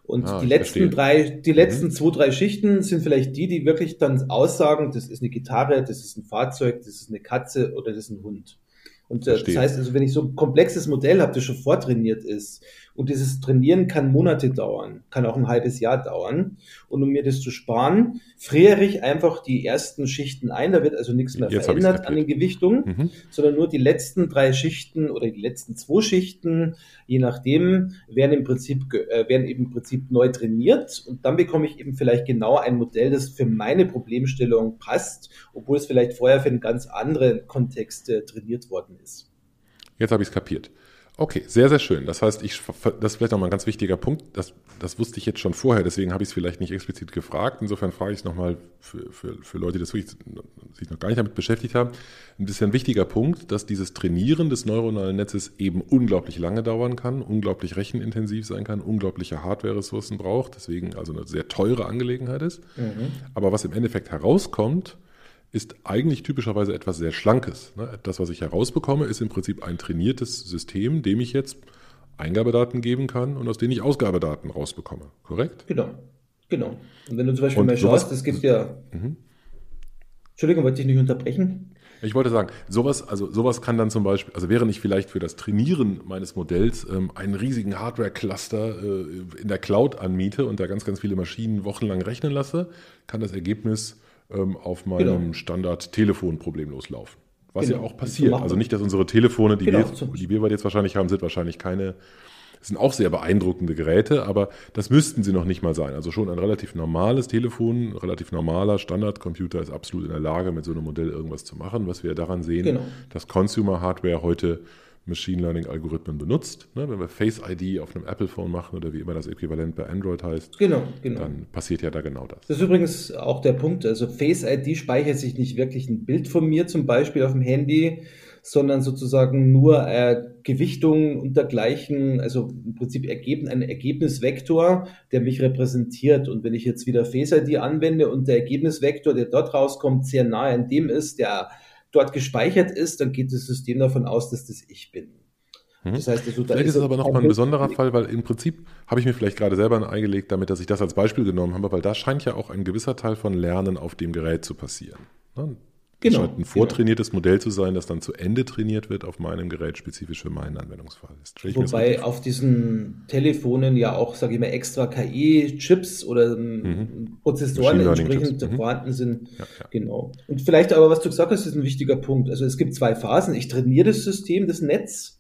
[0.08, 0.88] Und ah, die letzten verstehe.
[0.88, 1.90] drei, die letzten mhm.
[1.90, 6.02] zwei, drei Schichten sind vielleicht die, die wirklich dann aussagen, das ist eine Gitarre, das
[6.02, 8.58] ist ein Fahrzeug, das ist eine Katze oder das ist ein Hund.
[9.08, 12.24] Und äh, das heißt also, wenn ich so ein komplexes Modell habe, das schon vortrainiert
[12.24, 12.64] ist,
[12.98, 16.56] und dieses Trainieren kann Monate dauern, kann auch ein halbes Jahr dauern.
[16.88, 20.72] Und um mir das zu sparen, friere ich einfach die ersten Schichten ein.
[20.72, 23.10] Da wird also nichts mehr Jetzt verändert an den Gewichtungen, mhm.
[23.30, 26.74] sondern nur die letzten drei Schichten oder die letzten zwei Schichten,
[27.06, 31.04] je nachdem, werden im Prinzip, äh, werden eben im Prinzip neu trainiert.
[31.06, 35.76] Und dann bekomme ich eben vielleicht genau ein Modell, das für meine Problemstellung passt, obwohl
[35.76, 39.30] es vielleicht vorher für einen ganz anderen Kontext äh, trainiert worden ist.
[40.00, 40.72] Jetzt habe ich es kapiert.
[41.20, 42.06] Okay, sehr, sehr schön.
[42.06, 42.62] Das heißt, ich,
[43.00, 44.22] das ist vielleicht nochmal ein ganz wichtiger Punkt.
[44.34, 47.58] Das, das wusste ich jetzt schon vorher, deswegen habe ich es vielleicht nicht explizit gefragt.
[47.60, 50.16] Insofern frage ich es nochmal für, für, für Leute, die das wirklich,
[50.74, 51.90] sich noch gar nicht damit beschäftigt haben.
[52.38, 57.20] Ein bisschen wichtiger Punkt, dass dieses Trainieren des neuronalen Netzes eben unglaublich lange dauern kann,
[57.20, 62.60] unglaublich rechenintensiv sein kann, unglaubliche Hardware-Ressourcen braucht, deswegen also eine sehr teure Angelegenheit ist.
[62.76, 63.10] Mhm.
[63.34, 64.96] Aber was im Endeffekt herauskommt,
[65.50, 67.72] ist eigentlich typischerweise etwas sehr Schlankes.
[67.76, 67.98] Ne?
[68.02, 71.56] Das, was ich herausbekomme, ist im Prinzip ein trainiertes System, dem ich jetzt
[72.18, 75.06] Eingabedaten geben kann und aus denen ich Ausgabedaten rausbekomme.
[75.22, 75.66] Korrekt?
[75.66, 75.94] Genau.
[76.48, 76.78] Genau.
[77.08, 78.76] Und wenn du zum Beispiel und mal schaust, es gibt ja.
[78.92, 79.16] Mhm.
[80.30, 81.74] Entschuldigung, wollte ich nicht unterbrechen?
[82.00, 85.18] Ich wollte sagen, sowas, also sowas kann dann zum Beispiel, also während ich vielleicht für
[85.18, 90.66] das Trainieren meines Modells ähm, einen riesigen Hardware-Cluster äh, in der Cloud anmiete und da
[90.66, 92.68] ganz, ganz viele Maschinen wochenlang rechnen lasse,
[93.08, 95.32] kann das Ergebnis ähm, auf meinem genau.
[95.32, 97.18] Standard-Telefon problemlos laufen.
[97.54, 97.78] Was genau.
[97.78, 98.34] ja auch passiert.
[98.34, 99.78] Also nicht, dass unsere Telefone, die, genau.
[99.78, 101.94] wir, die wir jetzt wahrscheinlich haben, sind wahrscheinlich keine,
[102.60, 105.94] sind auch sehr beeindruckende Geräte, aber das müssten sie noch nicht mal sein.
[105.94, 110.64] Also schon ein relativ normales Telefon, relativ normaler Standardcomputer ist absolut in der Lage, mit
[110.64, 111.86] so einem Modell irgendwas zu machen.
[111.86, 112.86] Was wir daran sehen, genau.
[113.10, 114.60] dass Consumer Hardware heute
[115.08, 116.68] Machine Learning-Algorithmen benutzt.
[116.74, 116.88] Ne?
[116.88, 120.22] Wenn wir Face ID auf einem Apple-Phone machen oder wie immer das Äquivalent bei Android
[120.22, 121.20] heißt, genau, genau.
[121.20, 122.40] dann passiert ja da genau das.
[122.46, 123.86] Das ist übrigens auch der Punkt.
[123.86, 127.42] Also Face ID speichert sich nicht wirklich ein Bild von mir zum Beispiel auf dem
[127.42, 128.02] Handy,
[128.42, 135.42] sondern sozusagen nur äh, Gewichtungen und dergleichen, also im Prinzip ergeben, ein Ergebnisvektor, der mich
[135.42, 136.28] repräsentiert.
[136.28, 140.24] Und wenn ich jetzt wieder Face ID anwende und der Ergebnisvektor, der dort rauskommt, sehr
[140.24, 141.48] nahe an dem ist, der
[141.92, 145.08] dort gespeichert ist, dann geht das System davon aus, dass das ich bin.
[145.84, 145.94] Mhm.
[145.94, 148.66] Das heißt, also, da vielleicht ist es aber nochmal ein besonderer Fall, weil im Prinzip
[148.86, 151.54] habe ich mir vielleicht gerade selber ein eingelegt, damit, dass ich das als Beispiel genommen
[151.54, 154.54] habe, weil da scheint ja auch ein gewisser Teil von Lernen auf dem Gerät zu
[154.54, 155.00] passieren.
[156.00, 156.18] Genau.
[156.18, 156.48] Scheint ein genau.
[156.48, 157.18] vortrainiertes genau.
[157.18, 160.56] Modell zu sein, das dann zu Ende trainiert wird auf meinem Gerät, spezifisch für meinen
[160.56, 161.16] Anwendungsfall.
[161.54, 167.18] Wobei auf diesen Telefonen ja auch, sage ich mal, extra KI-Chips oder mhm.
[167.22, 168.56] Prozessoren entsprechend mhm.
[168.56, 169.28] vorhanden sind.
[169.38, 169.66] Ja, ja.
[169.70, 170.12] Genau.
[170.28, 172.30] Und vielleicht aber, was du gesagt hast, ist ein wichtiger Punkt.
[172.30, 173.34] Also es gibt zwei Phasen.
[173.34, 175.18] Ich trainiere das System, das Netz.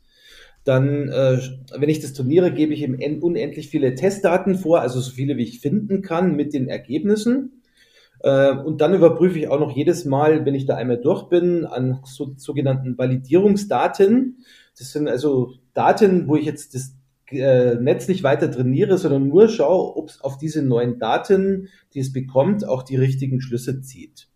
[0.62, 1.40] Dann, äh,
[1.76, 5.44] wenn ich das trainiere, gebe ich ihm unendlich viele Testdaten vor, also so viele, wie
[5.44, 7.57] ich finden kann mit den Ergebnissen.
[8.20, 11.64] Äh, und dann überprüfe ich auch noch jedes Mal, wenn ich da einmal durch bin,
[11.64, 14.44] an so, sogenannten Validierungsdaten.
[14.78, 16.94] Das sind also Daten, wo ich jetzt das
[17.30, 22.00] äh, Netz nicht weiter trainiere, sondern nur schaue, ob es auf diese neuen Daten, die
[22.00, 24.28] es bekommt, auch die richtigen Schlüsse zieht.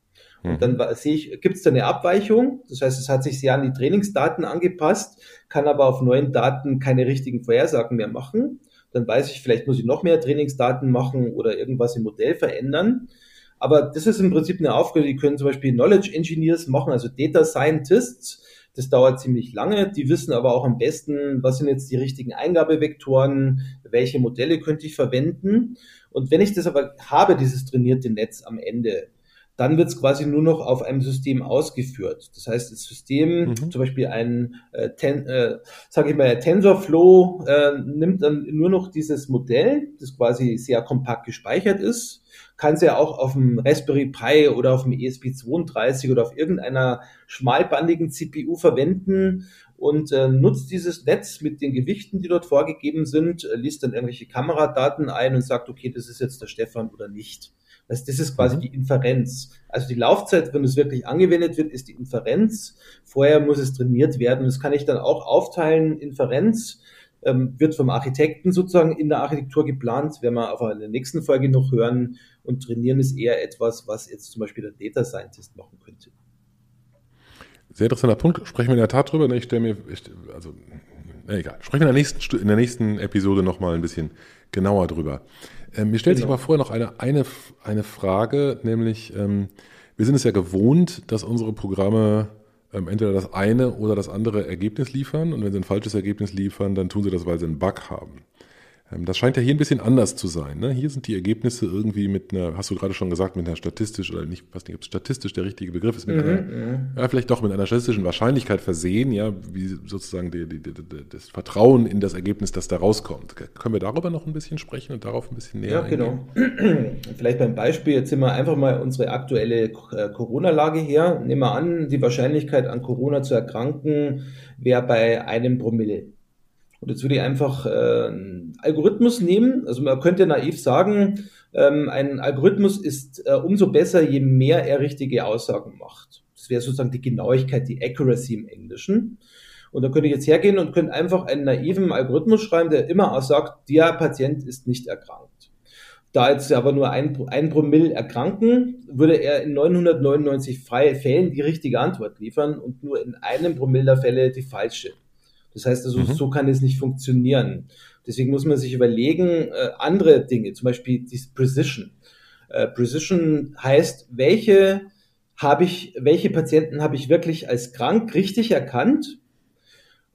[0.45, 0.95] Und dann mhm.
[0.95, 2.65] sehe ich, gibt es da eine Abweichung?
[2.69, 6.81] Das heißt, es hat sich sehr an die Trainingsdaten angepasst, kann aber auf neuen Daten
[6.81, 8.61] keine richtigen Vorhersagen mehr machen.
[8.91, 13.09] Dann weiß ich, vielleicht muss ich noch mehr Trainingsdaten machen oder irgendwas im Modell verändern.
[13.63, 17.07] Aber das ist im Prinzip eine Aufgabe, die können zum Beispiel Knowledge Engineers machen, also
[17.07, 18.43] Data Scientists.
[18.75, 19.93] Das dauert ziemlich lange.
[19.93, 24.87] Die wissen aber auch am besten, was sind jetzt die richtigen Eingabevektoren, welche Modelle könnte
[24.87, 25.77] ich verwenden.
[26.11, 29.07] Und wenn ich das aber habe, dieses trainierte Netz am Ende,
[29.57, 32.31] dann wird es quasi nur noch auf einem System ausgeführt.
[32.35, 33.71] Das heißt, das System, mhm.
[33.71, 35.59] zum Beispiel ein, äh, ten, äh,
[35.91, 41.27] sage ich mal, TensorFlow, äh, nimmt dann nur noch dieses Modell, das quasi sehr kompakt
[41.27, 42.25] gespeichert ist,
[42.57, 47.03] kann sie ja auch auf dem Raspberry Pi oder auf dem ESP32 oder auf irgendeiner
[47.27, 53.45] schmalbandigen CPU verwenden und äh, nutzt dieses Netz mit den Gewichten, die dort vorgegeben sind,
[53.45, 57.09] äh, liest dann irgendwelche Kameradaten ein und sagt, okay, das ist jetzt der Stefan oder
[57.09, 57.53] nicht.
[57.89, 58.61] Das, das ist quasi mhm.
[58.61, 59.51] die Inferenz.
[59.69, 62.77] Also die Laufzeit, wenn es wirklich angewendet wird, ist die Inferenz.
[63.05, 64.45] Vorher muss es trainiert werden.
[64.45, 66.83] Das kann ich dann auch aufteilen, Inferenz
[67.25, 71.49] ähm, wird vom Architekten sozusagen in der Architektur geplant, werden wir auf der nächsten Folge
[71.49, 72.19] noch hören.
[72.43, 76.11] Und trainieren ist eher etwas, was jetzt zum Beispiel der Data Scientist machen könnte.
[77.73, 78.47] Sehr interessanter Punkt.
[78.47, 79.33] Sprechen wir in der Tat drüber.
[79.35, 80.03] Ich stelle mir, ich,
[80.35, 80.53] also,
[81.29, 81.59] egal.
[81.61, 84.11] Sprechen wir in der nächsten, in der nächsten Episode nochmal ein bisschen
[84.51, 85.23] genauer drüber.
[85.77, 86.27] Ähm, mir stellt genau.
[86.27, 87.25] sich aber vorher noch eine, eine,
[87.63, 89.49] eine Frage, nämlich, ähm,
[89.97, 92.29] wir sind es ja gewohnt, dass unsere Programme
[92.73, 95.33] ähm, entweder das eine oder das andere Ergebnis liefern.
[95.33, 97.91] Und wenn sie ein falsches Ergebnis liefern, dann tun sie das, weil sie einen Bug
[97.91, 98.23] haben.
[98.93, 100.59] Ähm, das scheint ja hier ein bisschen anders zu sein.
[100.59, 100.71] Ne?
[100.71, 104.13] Hier sind die Ergebnisse irgendwie mit einer, hast du gerade schon gesagt, mit einer statistisch
[104.13, 106.79] oder nicht, weiß nicht, ob statistisch der richtige Begriff ist, mit mhm, einer, mhm.
[106.97, 110.73] ja, vielleicht doch mit einer statistischen Wahrscheinlichkeit versehen, ja, wie sozusagen die, die, die,
[111.09, 113.35] das Vertrauen in das Ergebnis, das da rauskommt.
[113.37, 116.27] Können wir darüber noch ein bisschen sprechen und darauf ein bisschen näher Ja, genau.
[117.17, 121.21] Vielleicht beim Beispiel, jetzt nehmen wir einfach mal unsere aktuelle äh, Corona-Lage her.
[121.25, 124.23] Nehmen wir an, die Wahrscheinlichkeit an Corona zu erkranken
[124.59, 126.07] wäre bei einem Promille.
[126.83, 129.69] Und jetzt würde ich einfach äh, einen Algorithmus nehmen.
[129.69, 134.81] Also man könnte naiv sagen, ähm, ein Algorithmus ist äh, umso besser, je mehr er
[134.81, 136.25] richtige Aussagen macht.
[136.35, 139.19] Das wäre sozusagen die Genauigkeit, die Accuracy im Englischen.
[139.71, 143.17] Und da könnte ich jetzt hergehen und könnte einfach einen naiven Algorithmus schreiben, der immer
[143.17, 145.53] auch sagt, der Patient ist nicht erkrankt.
[146.11, 151.79] Da jetzt aber nur ein, ein Promille erkranken, würde er in 999 Fällen die richtige
[151.79, 154.91] Antwort liefern und nur in einem Promille der Fälle die falsche.
[155.55, 156.07] Das heißt also, mhm.
[156.07, 157.69] so kann es nicht funktionieren.
[158.07, 161.93] Deswegen muss man sich überlegen, äh, andere Dinge, zum Beispiel die Precision.
[162.49, 164.83] Äh, Precision heißt, welche
[165.37, 169.19] habe ich, welche Patienten habe ich wirklich als krank richtig erkannt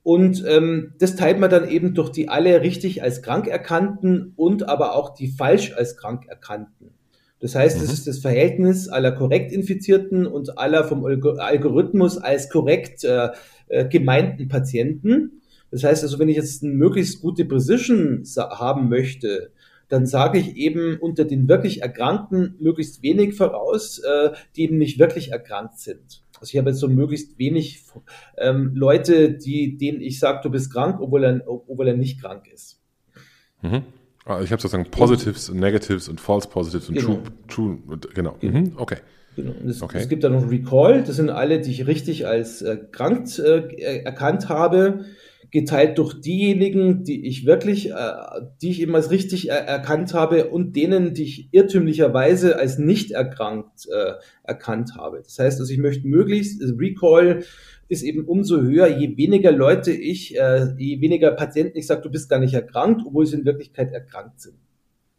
[0.08, 4.70] und ähm, das teilt man dann eben durch die alle richtig als krank erkannten und
[4.70, 6.92] aber auch die falsch als krank erkannten.
[7.40, 7.82] Das heißt, mhm.
[7.82, 13.30] das ist das Verhältnis aller korrekt Infizierten und aller vom Algorithmus als korrekt äh,
[13.68, 15.42] äh, gemeinten Patienten.
[15.72, 19.52] Das heißt also, wenn ich jetzt eine möglichst gute Precision haben möchte,
[19.90, 25.00] dann sage ich eben unter den wirklich Erkrankten möglichst wenig voraus, äh, die eben nicht
[25.00, 26.24] wirklich erkrankt sind.
[26.40, 27.84] Also ich habe jetzt so möglichst wenig
[28.38, 32.48] ähm, Leute, die, denen ich sage, du bist krank, obwohl er, obwohl er nicht krank
[32.54, 32.80] ist.
[33.62, 33.84] Mhm.
[34.26, 37.22] Also ich habe sozusagen Positives und Negatives und False Positives und genau.
[37.48, 38.36] True, True, genau.
[38.40, 38.60] genau.
[38.60, 38.74] Mhm.
[38.76, 38.98] Okay.
[39.38, 39.54] Genau.
[39.66, 40.00] Es, okay.
[40.00, 44.00] es, gibt dann noch Recall, das sind alle, die ich richtig als äh, krank äh,
[44.04, 45.06] erkannt habe
[45.52, 47.94] geteilt durch diejenigen, die ich wirklich, äh,
[48.62, 53.12] die ich eben als richtig er erkannt habe und denen, die ich irrtümlicherweise als nicht
[53.12, 54.14] erkrankt äh,
[54.44, 55.22] erkannt habe.
[55.24, 57.44] Das heißt, also ich möchte möglichst, also Recall
[57.88, 62.10] ist eben umso höher, je weniger Leute ich, äh, je weniger Patienten ich sage, du
[62.10, 64.58] bist gar nicht erkrankt, obwohl sie in Wirklichkeit erkrankt sind.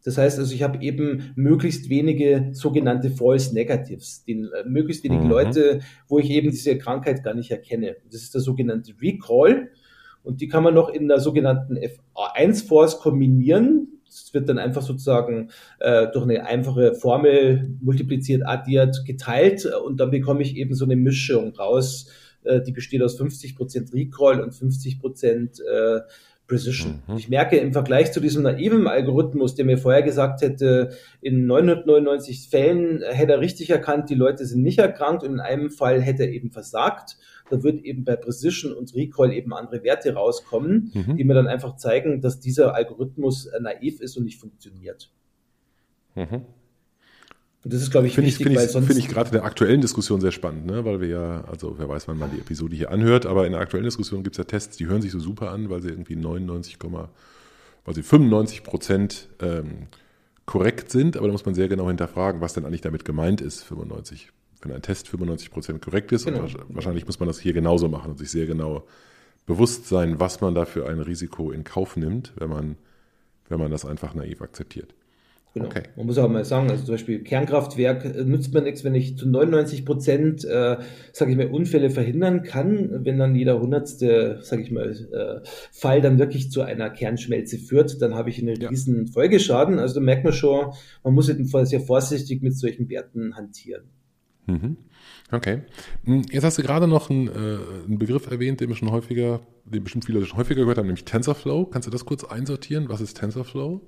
[0.09, 5.25] Das heißt also, ich habe eben möglichst wenige sogenannte False Negatives, den, äh, möglichst wenige
[5.25, 5.29] mhm.
[5.29, 7.95] Leute, wo ich eben diese Krankheit gar nicht erkenne.
[8.11, 9.69] Das ist der sogenannte Recall.
[10.23, 13.99] Und die kann man noch in der sogenannten FA1-Force kombinieren.
[14.07, 20.09] Das wird dann einfach sozusagen äh, durch eine einfache Formel multipliziert, addiert, geteilt und dann
[20.09, 22.09] bekomme ich eben so eine Mischung raus,
[22.43, 26.01] äh, die besteht aus 50% Recall und 50% äh,
[26.49, 27.01] Precision.
[27.07, 27.15] Mhm.
[27.15, 30.89] Ich merke im Vergleich zu diesem naiven Algorithmus, der mir vorher gesagt hätte,
[31.21, 35.69] in 999 Fällen hätte er richtig erkannt, die Leute sind nicht erkrankt und in einem
[35.69, 37.15] Fall hätte er eben versagt
[37.49, 41.17] da wird eben bei Precision und Recall eben andere Werte rauskommen, mhm.
[41.17, 45.11] die mir dann einfach zeigen, dass dieser Algorithmus äh, naiv ist und nicht funktioniert.
[46.15, 46.45] Mhm.
[47.63, 48.87] Und das ist, glaube ich, find wichtig, ich, weil sonst.
[48.87, 50.85] Finde ich gerade in der aktuellen Diskussion sehr spannend, ne?
[50.85, 53.61] weil wir ja, also wer weiß, wann man die Episode hier anhört, aber in der
[53.61, 56.15] aktuellen Diskussion gibt es ja Tests, die hören sich so super an, weil sie irgendwie
[56.15, 59.87] 99, weil sie 95 Prozent ähm,
[60.45, 63.63] korrekt sind, aber da muss man sehr genau hinterfragen, was denn eigentlich damit gemeint ist,
[63.63, 64.31] 95
[64.61, 66.25] wenn ein Test 95% korrekt ist.
[66.25, 66.41] Genau.
[66.41, 68.85] Und wahrscheinlich muss man das hier genauso machen und sich sehr genau
[69.45, 72.75] bewusst sein, was man da für ein Risiko in Kauf nimmt, wenn man,
[73.47, 74.93] wenn man das einfach naiv akzeptiert.
[75.55, 75.65] Genau.
[75.65, 75.83] Okay.
[75.95, 79.17] Man muss auch mal sagen, also zum Beispiel Kernkraftwerk äh, nützt mir nichts, wenn ich
[79.17, 80.77] zu 99 Prozent, äh,
[81.11, 86.01] sage ich mal, Unfälle verhindern kann, wenn dann jeder hundertste, sage ich mal, äh, Fall
[86.01, 88.69] dann wirklich zu einer Kernschmelze führt, dann habe ich einen ja.
[88.69, 89.79] riesen Folgeschaden.
[89.79, 90.71] Also da merkt man schon,
[91.03, 93.85] man muss eben sehr vorsichtig mit solchen Werten hantieren.
[94.45, 94.77] Mhm.
[95.31, 95.61] Okay.
[96.05, 97.31] Hm, jetzt hast du gerade noch einen, äh,
[97.87, 101.05] einen, Begriff erwähnt, den wir schon häufiger, den bestimmt viele schon häufiger gehört haben, nämlich
[101.05, 101.65] TensorFlow.
[101.65, 102.89] Kannst du das kurz einsortieren?
[102.89, 103.81] Was ist TensorFlow?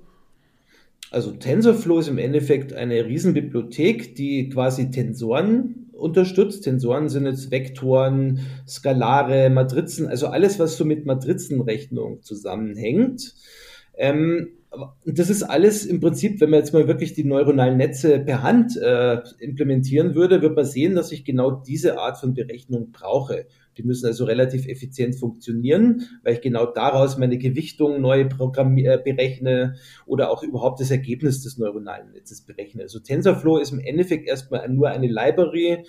[1.12, 6.64] Also TensorFlow ist im Endeffekt eine Riesenbibliothek, die quasi Tensoren unterstützt.
[6.64, 13.34] Tensoren sind jetzt Vektoren, Skalare, Matrizen, also alles, was so mit Matrizenrechnung zusammenhängt.
[13.94, 14.52] Ähm,
[15.04, 18.78] das ist alles im Prinzip, wenn man jetzt mal wirklich die neuronalen Netze per Hand
[18.78, 23.44] äh, implementieren würde, wird man sehen, dass ich genau diese Art von Berechnung brauche.
[23.76, 29.76] Die müssen also relativ effizient funktionieren, weil ich genau daraus meine Gewichtung neu äh, berechne
[30.06, 32.82] oder auch überhaupt das Ergebnis des neuronalen Netzes berechne.
[32.82, 35.84] Also TensorFlow ist im Endeffekt erstmal nur eine Library,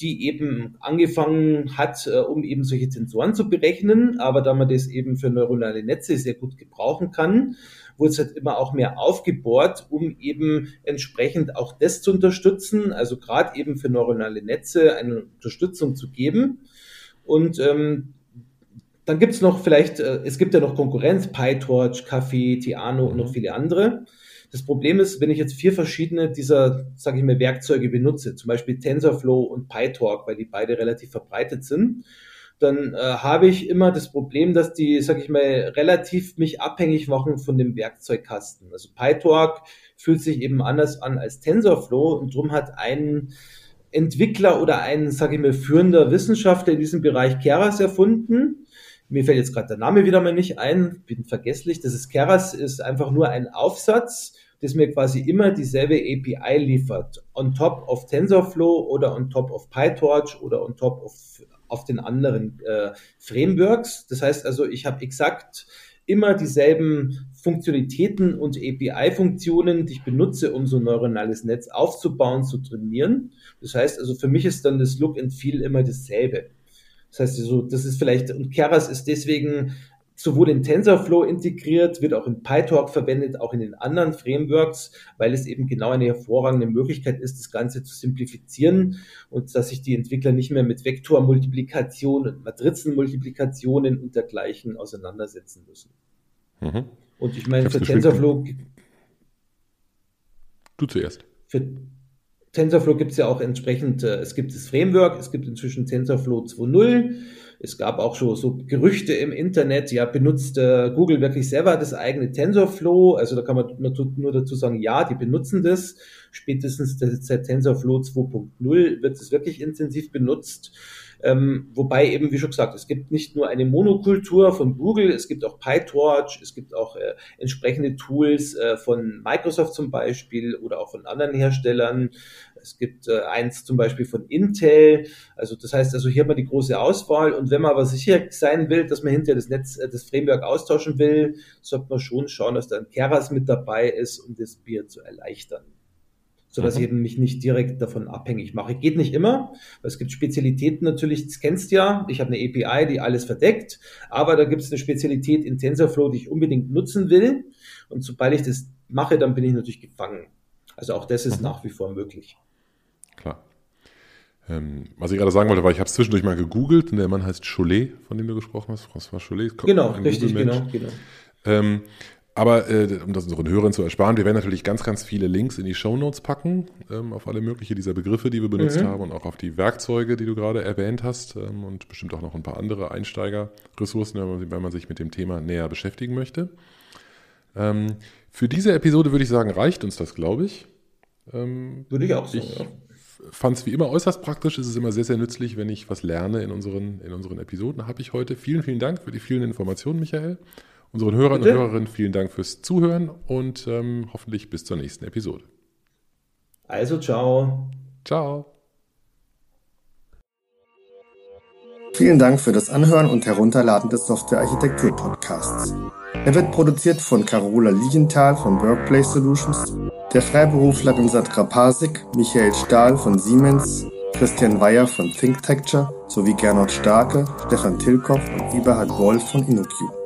[0.00, 4.20] die eben angefangen hat, äh, um eben solche Sensoren zu berechnen.
[4.20, 7.56] Aber da man das eben für neuronale Netze sehr gut gebrauchen kann,
[7.96, 13.16] wurde es halt immer auch mehr aufgebohrt, um eben entsprechend auch das zu unterstützen, also
[13.16, 16.60] gerade eben für neuronale Netze eine Unterstützung zu geben.
[17.26, 18.14] Und ähm,
[19.04, 23.16] dann gibt es noch vielleicht, äh, es gibt ja noch Konkurrenz, PyTorch, Café, Tiano und
[23.16, 23.32] noch mhm.
[23.32, 24.04] viele andere.
[24.52, 28.48] Das Problem ist, wenn ich jetzt vier verschiedene dieser, sage ich mal, Werkzeuge benutze, zum
[28.48, 32.04] Beispiel TensorFlow und PyTorch, weil die beide relativ verbreitet sind,
[32.58, 37.06] dann äh, habe ich immer das Problem, dass die, sage ich mal, relativ mich abhängig
[37.06, 38.72] machen von dem Werkzeugkasten.
[38.72, 39.60] Also PyTorch
[39.96, 43.34] fühlt sich eben anders an als TensorFlow und drum hat ein
[43.90, 48.66] Entwickler oder ein, sage ich mal, führender Wissenschaftler in diesem Bereich Keras erfunden.
[49.08, 51.80] Mir fällt jetzt gerade der Name wieder mal nicht ein, bin vergesslich.
[51.80, 57.24] Das ist Keras, ist einfach nur ein Aufsatz, das mir quasi immer dieselbe API liefert.
[57.34, 61.12] On top of TensorFlow oder on top of PyTorch oder on top of
[61.68, 64.06] auf den anderen äh, Frameworks.
[64.06, 65.66] Das heißt also, ich habe exakt
[66.06, 72.58] immer dieselben Funktionalitäten und API-Funktionen, die ich benutze, um so ein neuronales Netz aufzubauen, zu
[72.58, 73.30] trainieren.
[73.60, 76.50] Das heißt also, für mich ist dann das Look and Feel immer dasselbe.
[77.10, 79.76] Das heißt also, das ist vielleicht, und Keras ist deswegen
[80.16, 85.32] sowohl in TensorFlow integriert, wird auch in PyTorch verwendet, auch in den anderen Frameworks, weil
[85.32, 88.98] es eben genau eine hervorragende Möglichkeit ist, das Ganze zu simplifizieren
[89.30, 95.90] und dass sich die Entwickler nicht mehr mit Vektormultiplikation und Matrizenmultiplikationen und dergleichen auseinandersetzen müssen.
[96.60, 96.86] Mhm.
[97.18, 98.44] Und ich meine, ich für TensorFlow.
[100.76, 101.24] Du zuerst.
[101.46, 101.62] Für
[102.52, 106.44] TensorFlow gibt es ja auch entsprechend, äh, es gibt das Framework, es gibt inzwischen TensorFlow
[106.44, 107.16] 2.0
[107.58, 111.94] es gab auch schon so Gerüchte im Internet, ja, benutzt äh, Google wirklich selber das
[111.94, 113.14] eigene TensorFlow?
[113.14, 115.96] Also da kann man nur dazu sagen, ja, die benutzen das.
[116.30, 120.72] Spätestens seit TensorFlow 2.0 wird es wirklich intensiv benutzt.
[121.22, 125.28] Ähm, wobei eben, wie schon gesagt, es gibt nicht nur eine Monokultur von Google, es
[125.28, 130.80] gibt auch PyTorch, es gibt auch äh, entsprechende Tools äh, von Microsoft zum Beispiel oder
[130.80, 132.10] auch von anderen Herstellern.
[132.60, 135.06] Es gibt äh, eins zum Beispiel von Intel.
[135.36, 137.32] Also das heißt, also hier hat man die große Auswahl.
[137.32, 140.42] Und wenn man aber sicher sein will, dass man hinterher das Netz, äh, das Framework
[140.42, 144.56] austauschen will, sollte man schon schauen, dass da ein Keras mit dabei ist, um das
[144.56, 145.75] Bier zu erleichtern
[146.56, 146.80] sodass mhm.
[146.80, 148.74] ich eben mich nicht direkt davon abhängig mache.
[148.74, 149.52] Geht nicht immer,
[149.82, 153.26] weil es gibt Spezialitäten natürlich, das kennst du ja, ich habe eine API, die alles
[153.26, 153.78] verdeckt,
[154.08, 157.44] aber da gibt es eine Spezialität in TensorFlow, die ich unbedingt nutzen will
[157.90, 160.28] und sobald ich das mache, dann bin ich natürlich gefangen.
[160.76, 161.42] Also auch das ist mhm.
[161.42, 162.38] nach wie vor möglich.
[163.16, 163.44] Klar.
[164.48, 167.08] Ähm, was ich gerade sagen wollte, war, ich habe es zwischendurch mal gegoogelt und der
[167.08, 168.86] Mann heißt Cholet, von dem du gesprochen hast.
[168.86, 169.58] François Cholet.
[169.58, 170.88] Genau, richtig, genau, genau.
[171.44, 171.82] Ähm,
[172.36, 175.56] aber äh, um das unseren Hörern zu ersparen, wir werden natürlich ganz, ganz viele Links
[175.56, 178.86] in die Show Notes packen, ähm, auf alle möglichen dieser Begriffe, die wir benutzt mhm.
[178.86, 182.20] haben und auch auf die Werkzeuge, die du gerade erwähnt hast ähm, und bestimmt auch
[182.20, 186.14] noch ein paar andere Einsteigerressourcen, wenn man, wenn man sich mit dem Thema näher beschäftigen
[186.14, 186.50] möchte.
[187.56, 187.96] Ähm,
[188.30, 190.66] für diese Episode würde ich sagen, reicht uns das, glaube ich.
[191.32, 192.44] Ähm, würde ich auch sagen.
[192.44, 192.66] Ich ja.
[193.30, 194.58] fand es wie immer äußerst praktisch.
[194.58, 197.86] Es ist immer sehr, sehr nützlich, wenn ich was lerne in unseren, in unseren Episoden.
[197.86, 198.36] Habe ich heute.
[198.36, 200.36] Vielen, vielen Dank für die vielen Informationen, Michael.
[200.92, 201.52] Unseren Hörern Bitte?
[201.52, 205.44] und Hörerinnen vielen Dank fürs Zuhören und ähm, hoffentlich bis zur nächsten Episode.
[206.68, 207.70] Also, ciao.
[208.04, 208.56] Ciao.
[211.94, 215.74] Vielen Dank für das Anhören und Herunterladen des Software-Architektur-Podcasts.
[216.26, 219.74] Er wird produziert von Carola Lienthal von Workplace Solutions,
[220.12, 227.24] der Freiberufler Sandra Pasik, Michael Stahl von Siemens, Christian Weyer von ThinkTecture sowie Gernot Starke,
[227.46, 230.05] Stefan Tilkoff und Eberhard Wolf von InnoQ.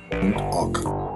[0.11, 1.10] org.